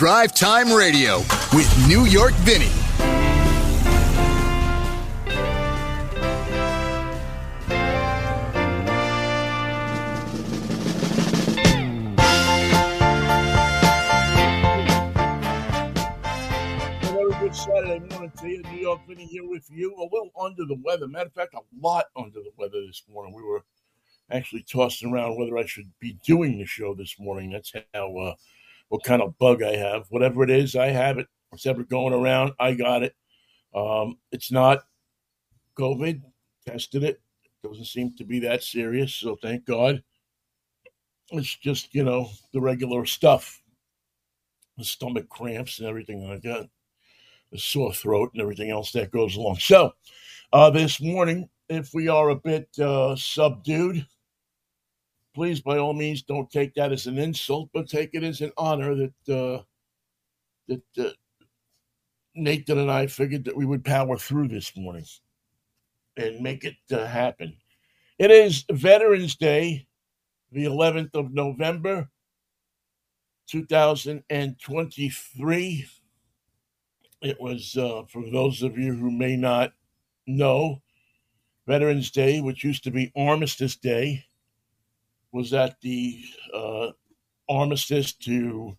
DriveTime 0.00 0.74
Radio 0.74 1.18
with 1.52 1.86
New 1.86 2.06
York 2.06 2.32
Vinnie. 2.36 2.72
good 17.38 17.54
Saturday 17.54 17.98
morning 17.98 18.32
to 18.38 18.48
you. 18.48 18.62
New 18.62 18.80
York 18.80 19.00
Vinnie 19.06 19.26
here 19.26 19.46
with 19.46 19.68
you. 19.70 19.94
A 19.96 20.04
little 20.04 20.30
under 20.40 20.64
the 20.64 20.80
weather. 20.82 21.08
Matter 21.08 21.26
of 21.26 21.34
fact, 21.34 21.52
a 21.52 21.60
lot 21.78 22.06
under 22.16 22.40
the 22.40 22.52
weather 22.56 22.86
this 22.86 23.02
morning. 23.12 23.34
We 23.34 23.42
were 23.42 23.64
actually 24.30 24.62
tossing 24.62 25.12
around 25.12 25.36
whether 25.36 25.58
I 25.58 25.66
should 25.66 25.90
be 26.00 26.16
doing 26.24 26.56
the 26.56 26.64
show 26.64 26.94
this 26.94 27.18
morning. 27.18 27.50
That's 27.50 27.74
how 27.92 28.16
uh, 28.16 28.34
what 28.90 29.04
kind 29.04 29.22
of 29.22 29.38
bug 29.38 29.62
I 29.62 29.76
have. 29.76 30.06
Whatever 30.10 30.42
it 30.42 30.50
is, 30.50 30.76
I 30.76 30.88
have 30.88 31.18
it. 31.18 31.26
It's 31.52 31.64
ever 31.64 31.84
going 31.84 32.12
around. 32.12 32.52
I 32.60 32.74
got 32.74 33.02
it. 33.02 33.14
Um, 33.74 34.18
it's 34.32 34.52
not 34.52 34.80
COVID. 35.78 36.20
Tested 36.66 37.04
it. 37.04 37.20
Doesn't 37.62 37.86
seem 37.86 38.14
to 38.16 38.24
be 38.24 38.40
that 38.40 38.62
serious. 38.62 39.14
So 39.14 39.36
thank 39.40 39.64
God. 39.64 40.02
It's 41.30 41.56
just 41.56 41.94
you 41.94 42.02
know 42.02 42.30
the 42.52 42.60
regular 42.60 43.06
stuff, 43.06 43.62
the 44.76 44.84
stomach 44.84 45.28
cramps 45.28 45.78
and 45.78 45.88
everything 45.88 46.28
like 46.28 46.42
that, 46.42 46.68
the 47.52 47.58
sore 47.58 47.94
throat 47.94 48.30
and 48.32 48.42
everything 48.42 48.70
else 48.70 48.90
that 48.92 49.12
goes 49.12 49.36
along. 49.36 49.56
So 49.60 49.92
uh, 50.52 50.70
this 50.70 51.00
morning, 51.00 51.48
if 51.68 51.94
we 51.94 52.08
are 52.08 52.30
a 52.30 52.36
bit 52.36 52.68
uh, 52.80 53.14
subdued, 53.14 54.04
please, 55.34 55.60
by 55.60 55.78
all 55.78 55.94
means, 55.94 56.22
don't 56.22 56.50
take 56.50 56.74
that 56.74 56.92
as 56.92 57.06
an 57.06 57.18
insult, 57.18 57.70
but 57.72 57.88
take 57.88 58.10
it 58.12 58.24
as 58.24 58.40
an 58.40 58.52
honor 58.56 58.94
that 58.94 59.28
uh, 59.28 59.62
that 60.68 60.82
uh, 60.98 61.10
Nathan 62.34 62.78
and 62.78 62.90
I 62.90 63.06
figured 63.06 63.44
that 63.44 63.56
we 63.56 63.66
would 63.66 63.84
power 63.84 64.16
through 64.16 64.48
this 64.48 64.74
morning 64.76 65.04
and 66.16 66.40
make 66.40 66.64
it 66.64 66.76
uh, 66.92 67.06
happen. 67.06 67.56
It 68.18 68.30
is 68.30 68.64
Veterans 68.70 69.36
Day, 69.36 69.86
the 70.52 70.64
11th 70.64 71.14
of 71.14 71.32
November, 71.32 72.08
2023. 73.48 75.86
It 77.22 77.40
was, 77.40 77.76
uh, 77.76 78.04
for 78.08 78.22
those 78.30 78.62
of 78.62 78.78
you 78.78 78.94
who 78.94 79.10
may 79.10 79.36
not 79.36 79.72
know, 80.26 80.80
Veterans 81.66 82.10
Day, 82.10 82.40
which 82.40 82.64
used 82.64 82.84
to 82.84 82.90
be 82.90 83.12
Armistice 83.16 83.76
Day, 83.76 84.24
was 85.32 85.50
that 85.50 85.80
the 85.80 86.24
uh, 86.52 86.88
armistice 87.48 88.12
to 88.12 88.76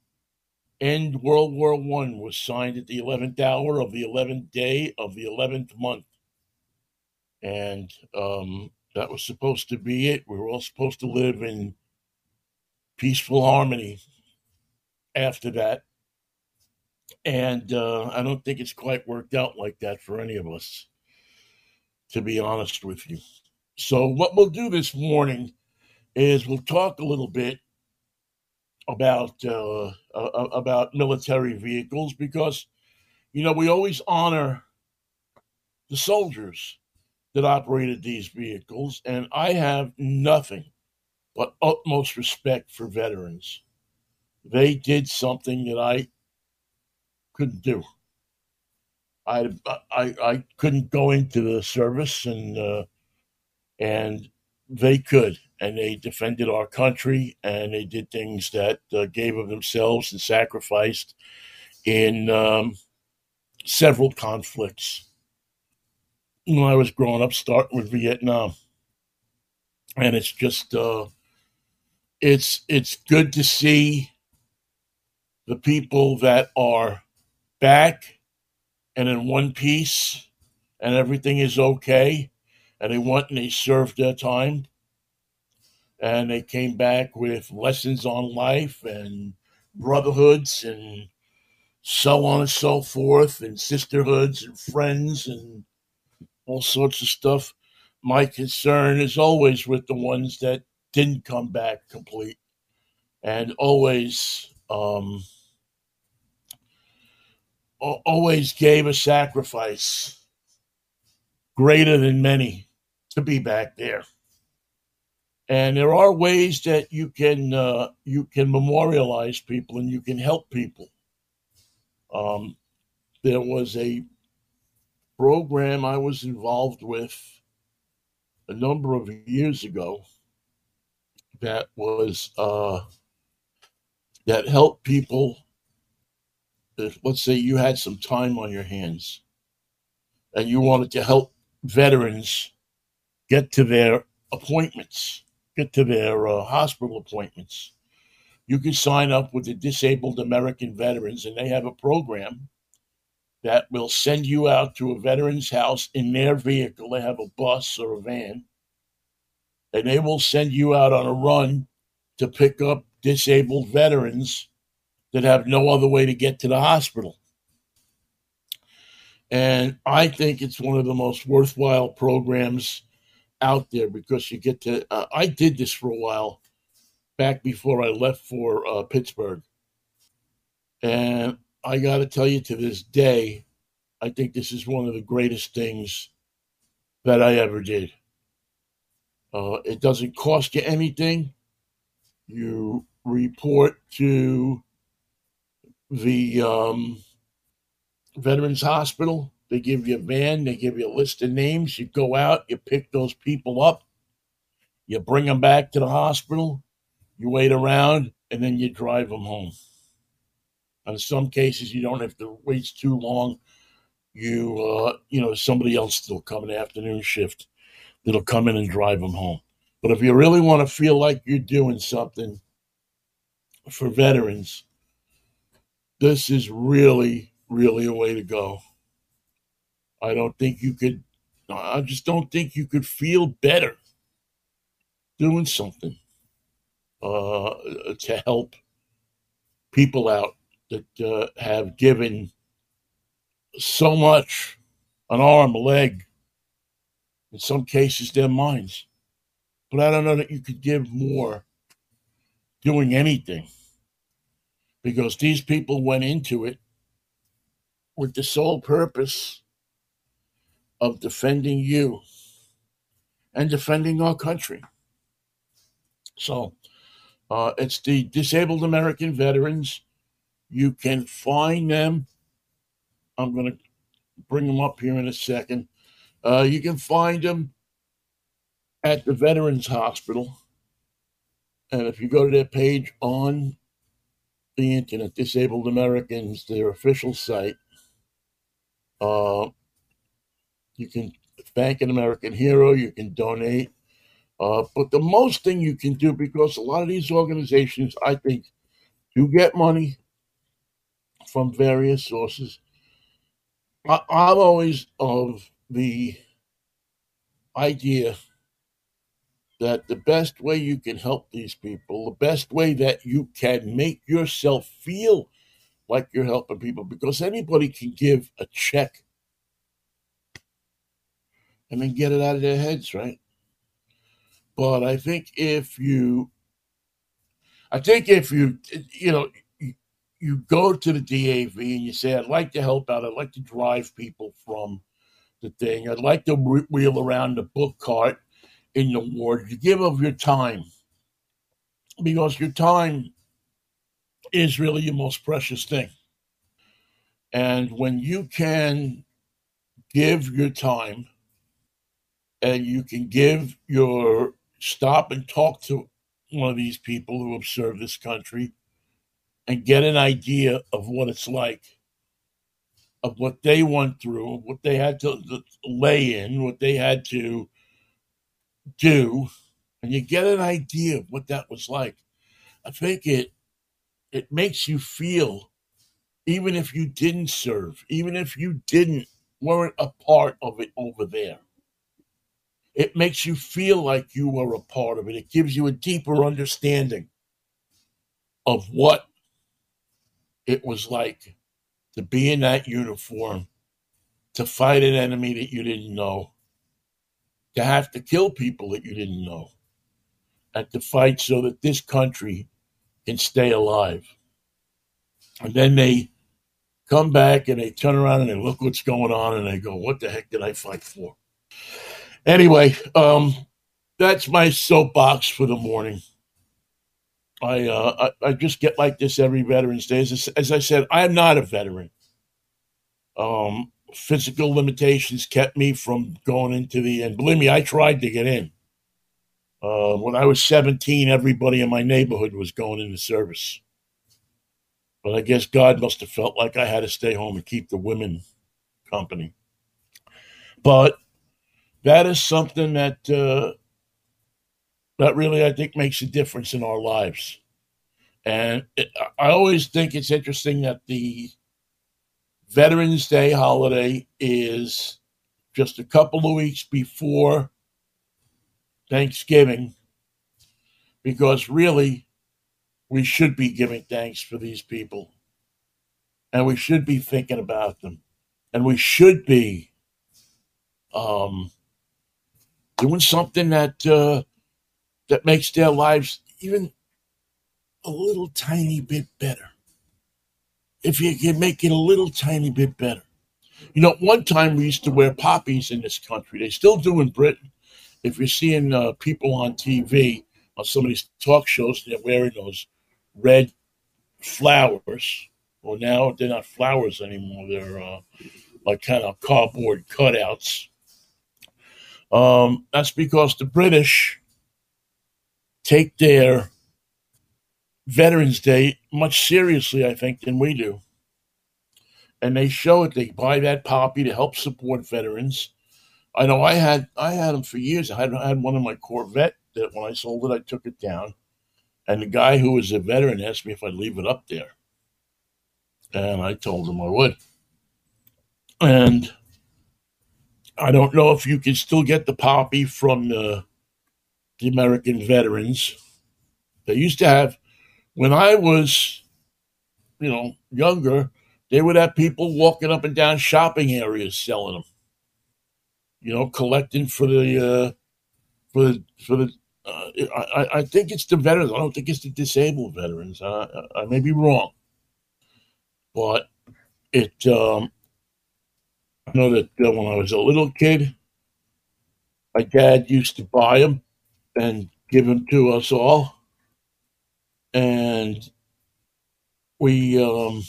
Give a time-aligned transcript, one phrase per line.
[0.79, 5.15] end World War One was signed at the eleventh hour of the eleventh day of
[5.15, 6.05] the eleventh month,
[7.41, 10.23] and um, that was supposed to be it.
[10.27, 11.75] We were all supposed to live in
[12.97, 13.99] peaceful harmony
[15.15, 15.83] after that,
[17.23, 20.87] and uh, I don't think it's quite worked out like that for any of us,
[22.11, 23.19] to be honest with you.
[23.77, 25.53] So, what we'll do this morning
[26.15, 27.59] is we'll talk a little bit
[28.87, 32.67] about uh, uh, about military vehicles because
[33.33, 34.63] you know we always honor
[35.89, 36.79] the soldiers
[37.33, 40.65] that operated these vehicles, and I have nothing
[41.35, 43.61] but utmost respect for veterans.
[44.43, 46.07] They did something that I
[47.33, 47.83] couldn't do.
[49.27, 49.49] I
[49.91, 52.85] I, I couldn't go into the service, and uh,
[53.79, 54.27] and
[54.67, 59.47] they could and they defended our country and they did things that uh, gave of
[59.47, 61.13] themselves and sacrificed
[61.85, 62.73] in um,
[63.63, 65.05] several conflicts.
[66.47, 68.55] When I was growing up, starting with Vietnam,
[69.95, 71.05] and it's just uh,
[72.19, 74.09] it's it's good to see
[75.45, 77.03] the people that are
[77.59, 78.19] back
[78.95, 80.27] and in one piece,
[80.79, 82.31] and everything is okay,
[82.79, 84.65] and they went and they served their time
[86.01, 89.33] and they came back with lessons on life and
[89.75, 91.07] brotherhoods and
[91.83, 95.63] so on and so forth, and sisterhoods and friends and
[96.45, 97.53] all sorts of stuff.
[98.03, 102.37] My concern is always with the ones that didn't come back complete
[103.23, 105.23] and always um,
[107.79, 110.25] always gave a sacrifice
[111.55, 112.67] greater than many
[113.11, 114.03] to be back there
[115.51, 120.17] and there are ways that you can uh, you can memorialize people and you can
[120.17, 120.87] help people.
[122.13, 122.55] Um,
[123.21, 124.01] there was a
[125.19, 127.13] program I was involved with
[128.47, 130.05] a number of years ago
[131.41, 132.79] that was uh,
[134.27, 135.35] that helped people.
[136.77, 139.19] If, let's say you had some time on your hands
[140.33, 141.33] and you wanted to help
[141.65, 142.53] veterans
[143.27, 145.25] get to their appointments
[145.55, 147.73] get to their uh, hospital appointments.
[148.47, 152.49] You can sign up with the Disabled American Veterans, and they have a program
[153.43, 156.89] that will send you out to a veteran's house in their vehicle.
[156.89, 158.45] They have a bus or a van,
[159.73, 161.67] and they will send you out on a run
[162.17, 164.49] to pick up disabled veterans
[165.13, 167.17] that have no other way to get to the hospital.
[169.31, 172.83] And I think it's one of the most worthwhile programs
[173.41, 174.85] out there because you get to.
[174.91, 176.41] Uh, I did this for a while
[177.17, 179.41] back before I left for uh, Pittsburgh,
[180.81, 183.45] and I got to tell you, to this day,
[184.01, 186.09] I think this is one of the greatest things
[187.05, 187.91] that I ever did.
[189.33, 191.33] Uh, it doesn't cost you anything.
[192.27, 194.63] You report to
[195.89, 197.03] the um,
[198.17, 201.77] Veterans Hospital they give you a van, they give you a list of names.
[201.77, 203.83] You go out, you pick those people up,
[204.87, 206.63] you bring them back to the hospital,
[207.17, 209.51] you wait around, and then you drive them home.
[210.87, 213.39] In some cases, you don't have to wait too long.
[214.13, 217.47] You, uh, you know, somebody else still coming afternoon shift
[218.05, 219.41] that'll come in and drive them home.
[219.81, 222.39] But if you really want to feel like you're doing something
[223.69, 224.63] for veterans,
[225.99, 228.61] this is really, really a way to go.
[230.01, 231.03] I don't think you could,
[231.49, 233.77] I just don't think you could feel better
[235.19, 235.97] doing something
[237.03, 237.53] uh,
[237.99, 238.55] to help
[239.71, 240.35] people out
[240.69, 242.31] that uh, have given
[243.57, 244.57] so much
[245.09, 246.05] an arm, a leg,
[247.31, 248.87] in some cases, their minds.
[249.69, 251.45] But I don't know that you could give more
[252.61, 253.47] doing anything
[254.83, 256.59] because these people went into it
[257.95, 259.41] with the sole purpose
[260.81, 262.01] of defending you
[263.33, 264.61] and defending our country.
[266.17, 266.53] So
[267.29, 269.81] uh, it's the Disabled American Veterans.
[270.49, 272.07] You can find them.
[273.17, 273.57] I'm going to
[274.27, 275.67] bring them up here in a second.
[276.23, 277.53] Uh, you can find them
[278.83, 280.37] at the Veterans Hospital.
[281.71, 283.55] And if you go to their page on
[284.57, 287.55] the internet, Disabled Americans, their official site,
[288.99, 289.49] uh,
[290.81, 291.13] you can
[291.55, 293.69] thank an American hero, you can donate.
[294.39, 298.15] Uh, but the most thing you can do, because a lot of these organizations, I
[298.15, 298.45] think,
[299.15, 299.97] do get money
[301.31, 302.59] from various sources.
[303.87, 306.17] I, I'm always of the
[307.55, 308.15] idea
[309.59, 313.75] that the best way you can help these people, the best way that you can
[313.75, 315.29] make yourself feel
[315.87, 319.03] like you're helping people, because anybody can give a check
[321.71, 323.19] and then get it out of their heads, right?
[324.55, 326.29] But I think if you,
[327.71, 328.59] I think if you,
[328.91, 329.29] you know,
[330.19, 333.31] you, go to the DAV and you say, I'd like to help out, I'd like
[333.31, 334.81] to drive people from
[335.41, 338.19] the thing, I'd like to wheel around the book cart
[338.75, 339.47] in the ward.
[339.49, 340.63] You give of your time
[342.03, 343.11] because your time
[344.31, 345.89] is really your most precious thing.
[347.33, 349.03] And when you can
[349.93, 351.07] give your time
[352.41, 355.89] and you can give your stop and talk to
[356.31, 358.53] one of these people who have served this country
[359.47, 361.63] and get an idea of what it's like,
[363.03, 365.21] of what they went through, what they had to
[365.65, 367.49] lay in, what they had to
[368.77, 369.27] do,
[369.83, 371.97] and you get an idea of what that was like,
[372.65, 373.31] I think it
[374.11, 375.51] it makes you feel,
[376.25, 379.07] even if you didn't serve, even if you didn't
[379.41, 381.39] weren't a part of it over there.
[382.73, 385.15] It makes you feel like you were a part of it.
[385.15, 387.09] It gives you a deeper understanding
[388.45, 389.05] of what
[390.47, 391.35] it was like
[391.95, 393.47] to be in that uniform,
[394.35, 396.31] to fight an enemy that you didn't know,
[397.55, 399.49] to have to kill people that you didn't know
[400.53, 402.47] and to fight so that this country
[403.05, 404.05] can stay alive.
[405.41, 406.11] And then they
[406.89, 409.75] come back and they turn around and they look what's going on and they go,
[409.75, 411.15] What the heck did I fight for?
[412.25, 413.33] Anyway, um,
[413.97, 416.01] that's my soapbox for the morning.
[417.41, 420.01] I, uh, I, I just get like this every Veterans Day.
[420.01, 421.89] As, as I said, I am not a veteran.
[423.17, 428.09] Um, physical limitations kept me from going into the and believe me i tried to
[428.09, 428.51] get in
[429.61, 433.59] uh, when i was 17 everybody in my neighborhood was going into service
[435.03, 437.69] but i guess god must have felt like i had to stay home and keep
[437.69, 438.21] the women
[438.89, 439.33] company
[440.63, 440.95] but
[441.83, 443.53] that is something that uh,
[444.99, 447.39] that really i think makes a difference in our lives.
[448.25, 451.29] And it, i always think it's interesting that the
[452.49, 454.99] Veterans Day holiday is
[455.53, 457.49] just a couple of weeks before
[458.89, 459.73] Thanksgiving
[461.01, 462.07] because really
[462.89, 465.11] we should be giving thanks for these people.
[466.33, 468.01] And we should be thinking about them.
[468.53, 469.71] And we should be
[470.93, 471.51] um,
[472.81, 474.23] doing something that uh,
[475.09, 476.71] that makes their lives even
[477.85, 479.49] a little tiny bit better
[480.83, 483.03] if you can make it a little tiny bit better.
[483.73, 486.39] You know, one time we used to wear poppies in this country.
[486.39, 487.51] They still do in Britain.
[488.03, 490.23] If you're seeing uh, people on TV,
[490.57, 492.65] on some of these talk shows, they're wearing those
[493.15, 493.53] red
[494.21, 495.29] flowers.
[495.61, 497.47] Well, now they're not flowers anymore.
[497.47, 497.99] They're uh,
[498.65, 500.69] like kind of cardboard cutouts.
[502.11, 504.19] Um, that's because the British
[505.63, 506.49] take their
[507.87, 510.81] Veterans Day much seriously, I think, than we do.
[512.21, 512.93] And they show it.
[512.93, 515.49] They buy that poppy to help support veterans.
[516.15, 517.89] I know I had I had them for years.
[517.89, 520.65] I had, I had one in my Corvette that when I sold it, I took
[520.65, 521.13] it down.
[521.87, 524.55] And the guy who was a veteran asked me if I'd leave it up there.
[525.93, 527.15] And I told him I would.
[528.61, 529.11] And
[530.61, 533.43] I don't know if you can still get the poppy from the,
[534.39, 535.75] the American veterans.
[536.67, 537.37] They used to have,
[537.95, 539.03] when I was,
[539.99, 541.09] you know, younger,
[541.49, 544.63] they would have people walking up and down shopping areas selling them.
[545.99, 547.71] You know, collecting for the uh,
[548.53, 549.31] for the for the.
[549.63, 549.91] Uh,
[550.35, 551.51] I, I think it's the veterans.
[551.51, 553.21] I don't think it's the disabled veterans.
[553.21, 554.51] I, I may be wrong,
[555.93, 556.29] but
[556.91, 557.71] it um,
[559.07, 560.95] I know that uh, when I was a little kid,
[562.35, 563.81] my dad used to buy them
[564.35, 566.15] and give them to us all,
[567.53, 568.29] and
[569.59, 570.43] we um,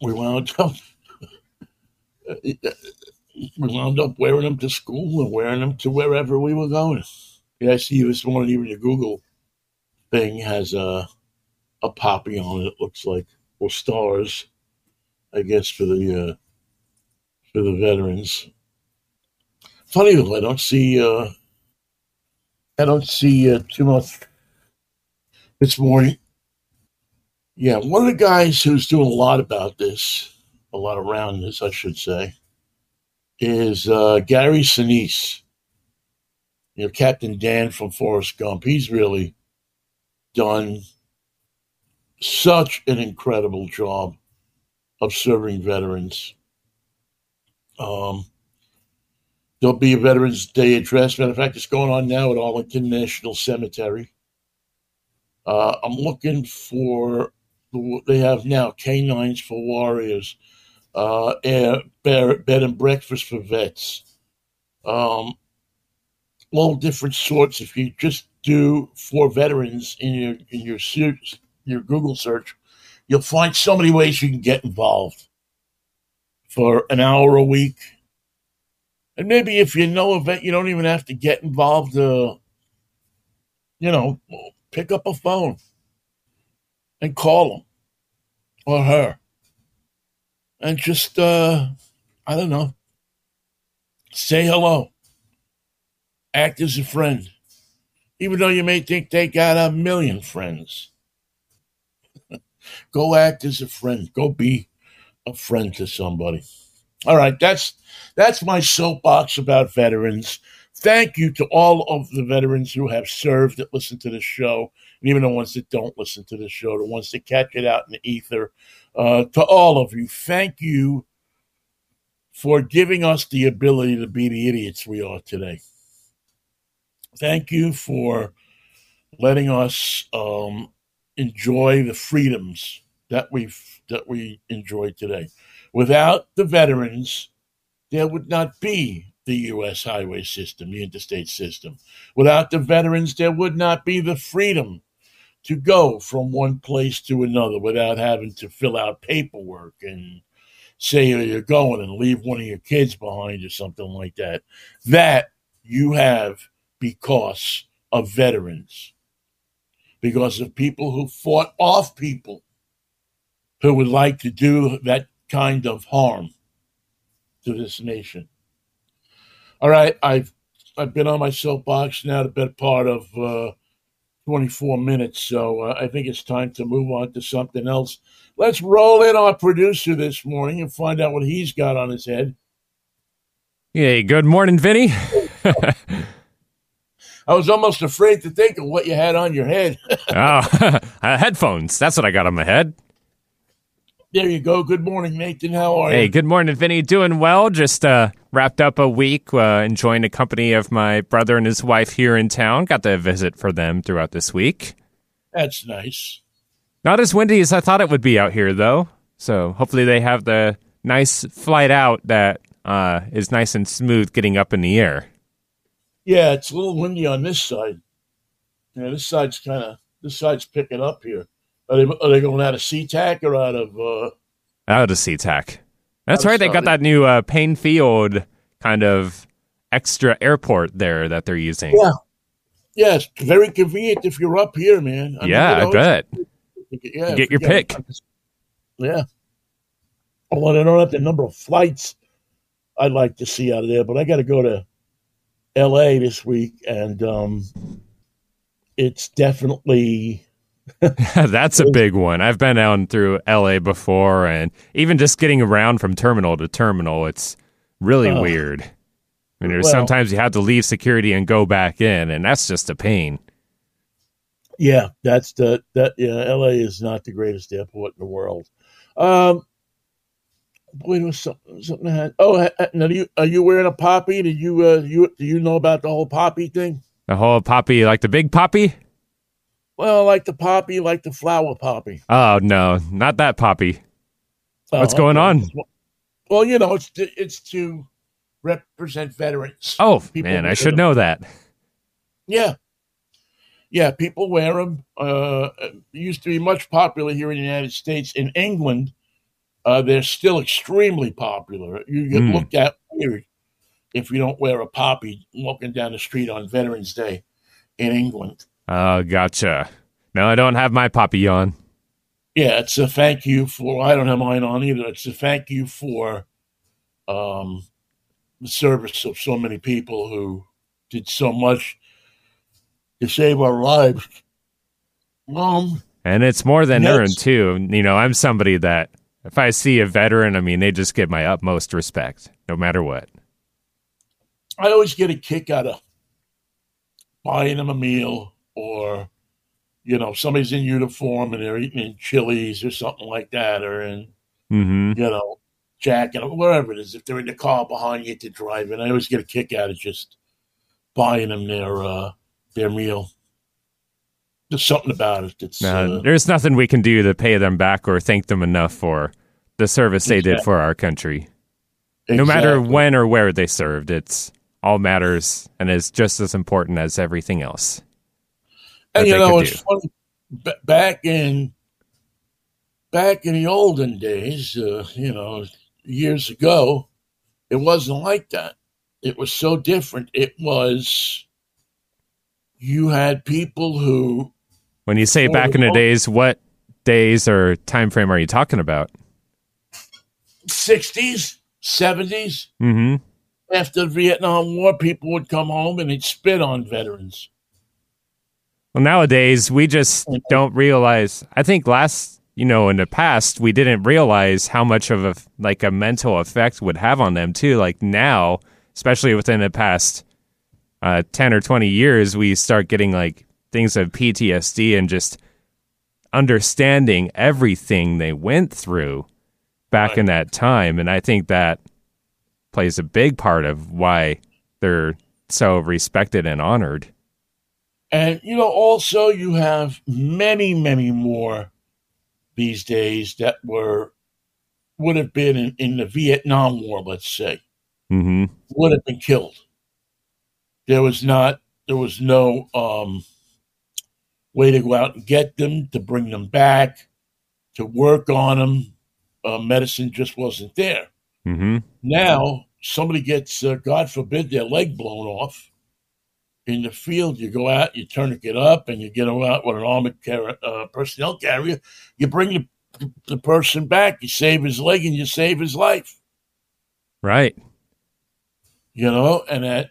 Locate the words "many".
73.76-73.90, 319.36-319.58, 429.86-430.54, 430.54-430.90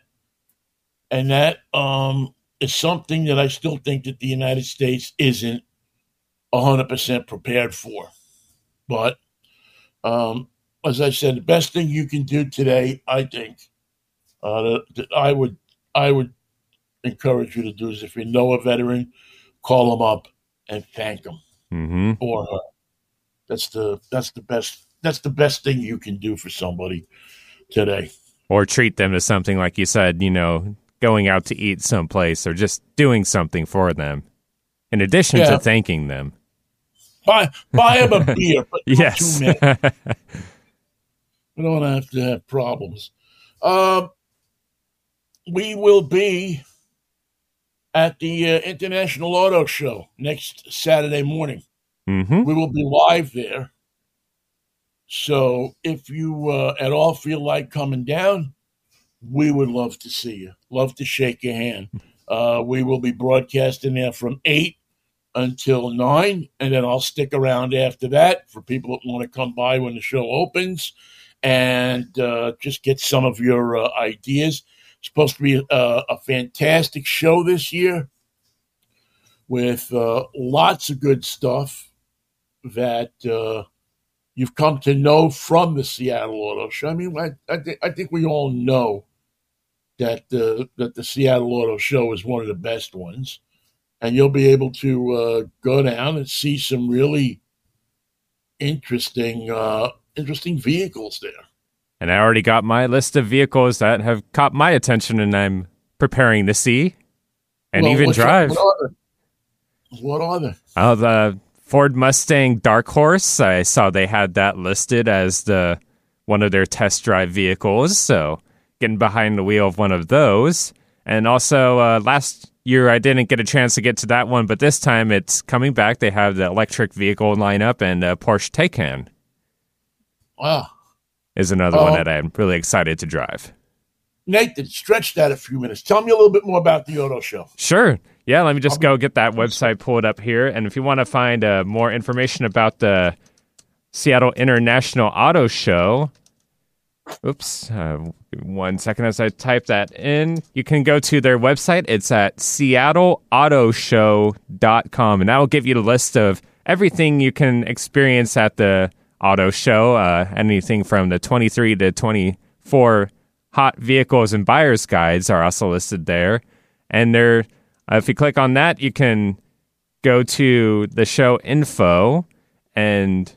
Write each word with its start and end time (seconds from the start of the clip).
and 1.09 1.31
that 1.31 1.59
um, 1.73 2.33
is 2.59 2.73
something 2.73 3.25
that 3.25 3.39
I 3.39 3.47
still 3.47 3.77
think 3.77 4.05
that 4.05 4.19
the 4.19 4.27
United 4.27 4.65
States 4.65 5.13
isn't 5.17 5.63
hundred 6.53 6.89
percent 6.89 7.27
prepared 7.27 7.73
for. 7.73 8.09
But 8.87 9.17
um, 10.03 10.49
as 10.85 11.01
I 11.01 11.09
said, 11.09 11.37
the 11.37 11.41
best 11.41 11.73
thing 11.73 11.87
you 11.87 12.07
can 12.07 12.23
do 12.23 12.49
today, 12.49 13.01
I 13.07 13.23
think, 13.23 13.57
uh, 14.43 14.61
that, 14.61 14.81
that 14.95 15.13
I 15.15 15.31
would 15.31 15.57
I 15.95 16.11
would 16.11 16.33
encourage 17.03 17.55
you 17.55 17.63
to 17.63 17.73
do 17.73 17.89
is 17.89 18.03
if 18.03 18.15
you 18.15 18.25
know 18.25 18.53
a 18.53 18.61
veteran, 18.61 19.11
call 19.61 19.91
them 19.91 20.01
up 20.01 20.27
and 20.69 20.85
thank 20.95 21.23
them 21.23 21.39
mm-hmm. 21.71 22.13
or 22.19 22.45
her. 22.45 22.59
That's 23.47 23.69
the 23.69 23.99
that's 24.11 24.31
the 24.31 24.41
best 24.41 24.85
that's 25.01 25.19
the 25.19 25.29
best 25.29 25.63
thing 25.63 25.79
you 25.79 25.97
can 25.97 26.17
do 26.17 26.37
for 26.37 26.49
somebody 26.49 27.05
today. 27.69 28.11
Or 28.49 28.65
treat 28.65 28.97
them 28.97 29.13
to 29.13 29.21
something 29.21 29.57
like 29.57 29.77
you 29.77 29.85
said, 29.85 30.21
you 30.21 30.29
know, 30.29 30.75
going 31.01 31.27
out 31.27 31.45
to 31.45 31.57
eat 31.57 31.81
someplace 31.81 32.45
or 32.45 32.53
just 32.53 32.83
doing 32.95 33.25
something 33.25 33.65
for 33.65 33.93
them, 33.93 34.23
in 34.91 35.01
addition 35.01 35.39
yeah. 35.39 35.51
to 35.51 35.59
thanking 35.59 36.07
them. 36.07 36.33
Buy 37.25 37.49
buy 37.71 38.05
them 38.05 38.13
a 38.13 38.25
beer, 38.35 38.65
but 38.69 38.81
yes. 38.85 39.39
we 41.55 41.63
don't 41.63 41.83
have 41.83 42.09
to 42.11 42.21
have 42.21 42.47
problems. 42.47 43.11
Um, 43.61 44.09
we 45.51 45.75
will 45.75 46.01
be 46.01 46.63
at 47.93 48.19
the 48.19 48.55
uh, 48.55 48.59
International 48.59 49.35
Auto 49.35 49.65
Show 49.65 50.07
next 50.17 50.71
Saturday 50.71 51.23
morning. 51.23 51.63
Mm-hmm. 52.09 52.43
We 52.43 52.53
will 52.53 52.71
be 52.71 52.83
live 52.83 53.31
there. 53.33 53.71
So 55.07 55.73
if 55.83 56.09
you 56.09 56.49
uh, 56.49 56.75
at 56.79 56.91
all 56.91 57.13
feel 57.13 57.43
like 57.43 57.69
coming 57.69 58.05
down, 58.05 58.53
we 59.21 59.51
would 59.51 59.69
love 59.69 59.99
to 59.99 60.09
see 60.09 60.35
you. 60.35 60.53
Love 60.69 60.95
to 60.95 61.05
shake 61.05 61.43
your 61.43 61.53
hand. 61.53 61.89
Uh, 62.27 62.63
we 62.65 62.81
will 62.81 62.99
be 62.99 63.11
broadcasting 63.11 63.93
there 63.93 64.13
from 64.13 64.39
8 64.45 64.77
until 65.35 65.89
9, 65.89 66.47
and 66.61 66.73
then 66.73 66.85
I'll 66.85 67.01
stick 67.01 67.33
around 67.33 67.73
after 67.73 68.07
that 68.09 68.49
for 68.49 68.61
people 68.61 68.91
that 68.91 69.01
want 69.05 69.21
to 69.23 69.27
come 69.27 69.53
by 69.53 69.79
when 69.79 69.95
the 69.95 70.01
show 70.01 70.29
opens 70.29 70.93
and 71.43 72.17
uh, 72.17 72.53
just 72.61 72.83
get 72.83 73.01
some 73.01 73.25
of 73.25 73.41
your 73.41 73.75
uh, 73.75 73.89
ideas. 73.99 74.63
Supposed 75.01 75.37
to 75.37 75.43
be 75.43 75.55
a, 75.55 76.03
a, 76.09 76.17
fantastic 76.19 77.07
show 77.07 77.43
this 77.43 77.73
year 77.73 78.07
with 79.47 79.91
uh, 79.91 80.25
lots 80.35 80.89
of 80.89 80.99
good 80.99 81.25
stuff 81.25 81.91
that 82.63 83.11
uh, 83.25 83.63
you've 84.35 84.55
come 84.55 84.79
to 84.79 84.93
know 84.93 85.29
from 85.29 85.75
the 85.75 85.83
Seattle 85.83 86.35
Auto 86.35 86.69
Show. 86.69 86.89
I 86.89 86.93
mean, 86.93 87.17
I, 87.17 87.31
I, 87.51 87.57
th- 87.57 87.79
I 87.81 87.89
think 87.89 88.11
we 88.11 88.25
all 88.25 88.51
know 88.51 89.05
that 89.97 90.23
uh, 90.33 90.65
that 90.77 90.95
the 90.95 91.03
Seattle 91.03 91.53
Auto 91.53 91.77
Show 91.77 92.13
is 92.13 92.23
one 92.23 92.41
of 92.41 92.47
the 92.47 92.53
best 92.53 92.95
ones, 92.95 93.39
and 94.01 94.15
you'll 94.15 94.29
be 94.29 94.47
able 94.47 94.71
to 94.73 95.11
uh, 95.13 95.43
go 95.61 95.81
down 95.81 96.17
and 96.17 96.29
see 96.29 96.57
some 96.57 96.89
really 96.89 97.41
interesting 98.59 99.49
uh, 99.49 99.89
interesting 100.15 100.57
vehicles 100.57 101.19
there. 101.21 101.31
And 102.01 102.11
I 102.11 102.17
already 102.17 102.41
got 102.41 102.63
my 102.63 102.87
list 102.87 103.15
of 103.15 103.27
vehicles 103.27 103.77
that 103.77 104.01
have 104.01 104.29
caught 104.31 104.55
my 104.55 104.71
attention, 104.71 105.19
and 105.19 105.35
I'm 105.37 105.67
preparing 105.99 106.47
to 106.47 106.53
see 106.55 106.95
and 107.71 107.83
well, 107.83 107.93
even 107.93 108.11
drive. 108.11 108.49
What 110.01 110.21
are, 110.21 110.39
they? 110.39 110.55
Oh, 110.75 110.95
the 110.95 111.39
Ford 111.63 111.95
Mustang 111.95 112.57
Dark 112.57 112.87
Horse. 112.87 113.39
I 113.39 113.61
saw 113.61 113.91
they 113.91 114.07
had 114.07 114.33
that 114.33 114.57
listed 114.57 115.07
as 115.07 115.43
the 115.43 115.79
one 116.25 116.41
of 116.41 116.51
their 116.51 116.65
test 116.65 117.03
drive 117.03 117.29
vehicles. 117.29 117.99
So 117.99 118.39
getting 118.79 118.97
behind 118.97 119.37
the 119.37 119.43
wheel 119.43 119.67
of 119.67 119.77
one 119.77 119.91
of 119.91 120.07
those. 120.07 120.73
And 121.05 121.27
also, 121.27 121.77
uh, 121.77 121.99
last 122.03 122.51
year 122.63 122.89
I 122.89 122.97
didn't 122.97 123.29
get 123.29 123.39
a 123.39 123.43
chance 123.43 123.75
to 123.75 123.81
get 123.81 123.97
to 123.97 124.07
that 124.07 124.27
one, 124.27 124.47
but 124.47 124.57
this 124.57 124.79
time 124.79 125.11
it's 125.11 125.43
coming 125.43 125.73
back. 125.73 125.99
They 125.99 126.09
have 126.09 126.35
the 126.35 126.45
electric 126.45 126.95
vehicle 126.95 127.35
lineup 127.35 127.79
and 127.79 128.03
uh, 128.03 128.15
Porsche 128.15 128.49
Taycan. 128.49 129.07
Wow. 130.37 130.67
Is 131.35 131.51
another 131.51 131.77
uh, 131.77 131.83
one 131.83 131.93
that 131.93 132.07
I'm 132.07 132.31
really 132.35 132.57
excited 132.57 132.99
to 132.99 133.05
drive. 133.05 133.53
Nathan, 134.27 134.65
stretch 134.65 135.13
that 135.15 135.31
a 135.31 135.37
few 135.37 135.59
minutes. 135.59 135.81
Tell 135.81 136.01
me 136.01 136.11
a 136.11 136.15
little 136.15 136.29
bit 136.29 136.45
more 136.45 136.59
about 136.59 136.85
the 136.85 136.99
auto 136.99 137.21
show. 137.21 137.49
Sure. 137.57 137.99
Yeah, 138.25 138.43
let 138.43 138.55
me 138.55 138.61
just 138.61 138.81
go 138.81 138.97
get 138.97 139.15
that 139.15 139.33
website 139.33 139.79
pulled 139.79 140.05
up 140.05 140.19
here. 140.19 140.47
And 140.47 140.67
if 140.67 140.75
you 140.75 140.83
want 140.83 140.99
to 140.99 141.05
find 141.05 141.43
uh, 141.43 141.63
more 141.65 141.91
information 141.91 142.45
about 142.45 142.79
the 142.79 143.15
Seattle 143.91 144.31
International 144.33 145.07
Auto 145.07 145.47
Show, 145.47 146.11
Oops. 147.25 147.71
Uh, 147.71 148.11
one 148.43 148.77
second 148.77 149.05
as 149.05 149.19
I 149.19 149.29
type 149.29 149.65
that 149.67 149.91
in. 149.93 150.43
You 150.53 150.63
can 150.63 150.83
go 150.83 150.99
to 150.99 151.21
their 151.21 151.39
website. 151.39 151.85
It's 151.87 152.11
at 152.11 152.37
seattleautoshow.com, 152.37 155.21
and 155.21 155.29
that 155.29 155.37
will 155.37 155.47
give 155.47 155.65
you 155.65 155.73
the 155.73 155.81
list 155.81 156.15
of 156.15 156.43
everything 156.65 157.19
you 157.19 157.31
can 157.31 157.63
experience 157.65 158.37
at 158.37 158.57
the 158.57 158.91
auto 159.21 159.51
show. 159.51 159.95
Uh, 159.95 160.27
anything 160.35 160.83
from 160.83 161.09
the 161.09 161.19
23 161.19 161.75
to 161.75 161.91
24 161.91 163.11
hot 163.53 163.77
vehicles 163.77 164.33
and 164.33 164.45
buyer's 164.45 164.85
guides 164.85 165.29
are 165.29 165.43
also 165.43 165.71
listed 165.71 166.05
there. 166.05 166.41
And 166.89 167.13
there, 167.13 167.45
uh, 167.91 167.97
if 167.97 168.07
you 168.07 168.15
click 168.15 168.37
on 168.37 168.53
that, 168.55 168.81
you 168.81 168.91
can 168.91 169.37
go 170.03 170.23
to 170.23 170.87
the 170.87 171.05
show 171.05 171.39
info 171.43 172.25
and 172.75 173.33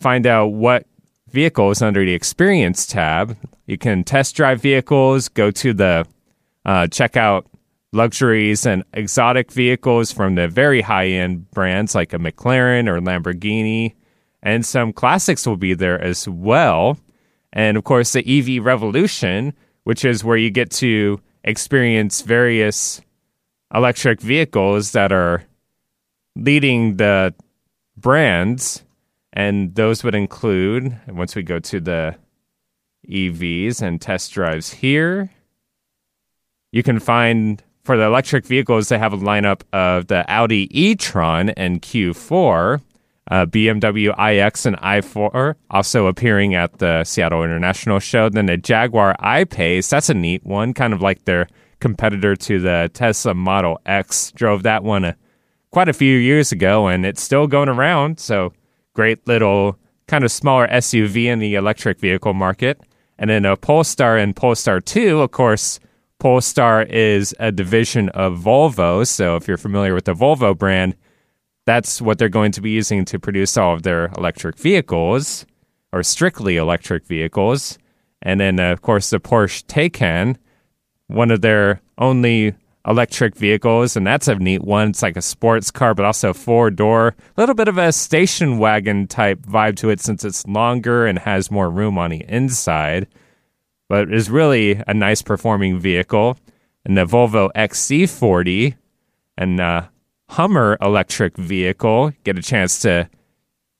find 0.00 0.26
out 0.26 0.48
what 0.48 0.86
vehicles 1.30 1.82
under 1.82 2.04
the 2.04 2.12
Experience 2.12 2.86
tab. 2.86 3.36
You 3.66 3.78
can 3.78 4.04
test 4.04 4.36
drive 4.36 4.60
vehicles, 4.60 5.28
go 5.28 5.50
to 5.50 5.72
the 5.72 6.06
uh, 6.64 6.86
check 6.88 7.16
out 7.16 7.46
luxuries 7.92 8.64
and 8.64 8.84
exotic 8.94 9.52
vehicles 9.52 10.12
from 10.12 10.34
the 10.34 10.48
very 10.48 10.80
high 10.80 11.08
end 11.08 11.50
brands 11.50 11.94
like 11.94 12.12
a 12.12 12.18
McLaren 12.18 12.88
or 12.88 13.00
Lamborghini. 13.00 13.94
And 14.42 14.66
some 14.66 14.92
classics 14.92 15.46
will 15.46 15.56
be 15.56 15.74
there 15.74 16.00
as 16.00 16.28
well. 16.28 16.98
And 17.52 17.76
of 17.76 17.84
course, 17.84 18.12
the 18.12 18.26
EV 18.26 18.64
Revolution, 18.64 19.54
which 19.84 20.04
is 20.04 20.24
where 20.24 20.36
you 20.36 20.50
get 20.50 20.70
to 20.72 21.20
experience 21.44 22.22
various 22.22 23.00
electric 23.74 24.20
vehicles 24.20 24.92
that 24.92 25.12
are 25.12 25.44
leading 26.34 26.96
the 26.96 27.34
brands 27.96 28.84
and 29.32 29.74
those 29.74 30.04
would 30.04 30.14
include, 30.14 30.98
once 31.08 31.34
we 31.34 31.42
go 31.42 31.58
to 31.58 31.80
the 31.80 32.16
EVs 33.08 33.80
and 33.80 34.00
test 34.00 34.32
drives 34.32 34.72
here, 34.72 35.30
you 36.70 36.82
can 36.82 36.98
find 36.98 37.62
for 37.84 37.96
the 37.96 38.04
electric 38.04 38.44
vehicles, 38.46 38.88
they 38.88 38.98
have 38.98 39.12
a 39.12 39.18
lineup 39.18 39.62
of 39.72 40.06
the 40.06 40.24
Audi 40.30 40.68
e 40.70 40.94
Tron 40.94 41.50
and 41.50 41.82
Q4, 41.82 42.80
uh, 43.32 43.46
BMW 43.46 44.12
iX 44.12 44.66
and 44.66 44.76
i4 44.76 45.54
also 45.70 46.06
appearing 46.06 46.54
at 46.54 46.80
the 46.80 47.02
Seattle 47.02 47.42
International 47.42 47.98
Show. 47.98 48.28
Then 48.28 48.44
the 48.44 48.58
Jaguar 48.58 49.16
I 49.20 49.44
Pace, 49.44 49.88
that's 49.88 50.10
a 50.10 50.14
neat 50.14 50.44
one, 50.44 50.74
kind 50.74 50.92
of 50.92 51.00
like 51.00 51.24
their 51.24 51.48
competitor 51.80 52.36
to 52.36 52.60
the 52.60 52.90
Tesla 52.92 53.32
Model 53.32 53.80
X. 53.86 54.32
Drove 54.32 54.64
that 54.64 54.84
one 54.84 55.06
a, 55.06 55.08
uh, 55.08 55.12
quite 55.70 55.88
a 55.88 55.94
few 55.94 56.18
years 56.18 56.52
ago, 56.52 56.88
and 56.88 57.06
it's 57.06 57.22
still 57.22 57.46
going 57.46 57.70
around. 57.70 58.20
So 58.20 58.52
great 58.92 59.26
little 59.26 59.78
kind 60.08 60.24
of 60.24 60.30
smaller 60.30 60.68
SUV 60.68 61.24
in 61.24 61.38
the 61.38 61.54
electric 61.54 62.00
vehicle 62.00 62.34
market. 62.34 62.82
And 63.18 63.30
then 63.30 63.46
a 63.46 63.56
Polestar 63.56 64.18
and 64.18 64.36
Polestar 64.36 64.78
2, 64.78 65.22
of 65.22 65.30
course, 65.30 65.80
Polestar 66.18 66.82
is 66.82 67.34
a 67.40 67.50
division 67.50 68.10
of 68.10 68.38
Volvo. 68.40 69.06
So 69.06 69.36
if 69.36 69.48
you're 69.48 69.56
familiar 69.56 69.94
with 69.94 70.04
the 70.04 70.14
Volvo 70.14 70.56
brand, 70.56 70.96
that's 71.64 72.00
what 72.00 72.18
they're 72.18 72.28
going 72.28 72.52
to 72.52 72.60
be 72.60 72.70
using 72.70 73.04
to 73.06 73.18
produce 73.18 73.56
all 73.56 73.74
of 73.74 73.82
their 73.82 74.06
electric 74.18 74.58
vehicles 74.58 75.46
or 75.92 76.02
strictly 76.02 76.56
electric 76.56 77.06
vehicles. 77.06 77.78
And 78.22 78.40
then, 78.40 78.58
uh, 78.58 78.72
of 78.72 78.82
course, 78.82 79.10
the 79.10 79.20
Porsche 79.20 79.64
Taycan, 79.64 80.36
one 81.06 81.30
of 81.30 81.40
their 81.40 81.80
only 81.98 82.54
electric 82.86 83.36
vehicles, 83.36 83.96
and 83.96 84.06
that's 84.06 84.28
a 84.28 84.34
neat 84.34 84.62
one. 84.62 84.90
It's 84.90 85.02
like 85.02 85.16
a 85.16 85.22
sports 85.22 85.70
car, 85.70 85.94
but 85.94 86.04
also 86.04 86.32
four 86.32 86.70
door, 86.70 87.08
a 87.08 87.40
little 87.40 87.54
bit 87.54 87.68
of 87.68 87.78
a 87.78 87.92
station 87.92 88.58
wagon 88.58 89.06
type 89.06 89.40
vibe 89.40 89.76
to 89.76 89.90
it 89.90 90.00
since 90.00 90.24
it's 90.24 90.46
longer 90.46 91.06
and 91.06 91.18
has 91.20 91.50
more 91.50 91.70
room 91.70 91.98
on 91.98 92.10
the 92.10 92.24
inside. 92.28 93.06
But 93.88 94.12
is 94.12 94.30
really 94.30 94.82
a 94.86 94.94
nice 94.94 95.22
performing 95.22 95.78
vehicle. 95.78 96.38
And 96.84 96.96
the 96.96 97.04
Volvo 97.04 97.50
XC40 97.54 98.74
and 99.36 99.60
uh, 99.60 99.82
Hummer 100.32 100.78
electric 100.80 101.36
vehicle. 101.36 102.10
Get 102.24 102.38
a 102.38 102.42
chance 102.42 102.80
to 102.80 103.06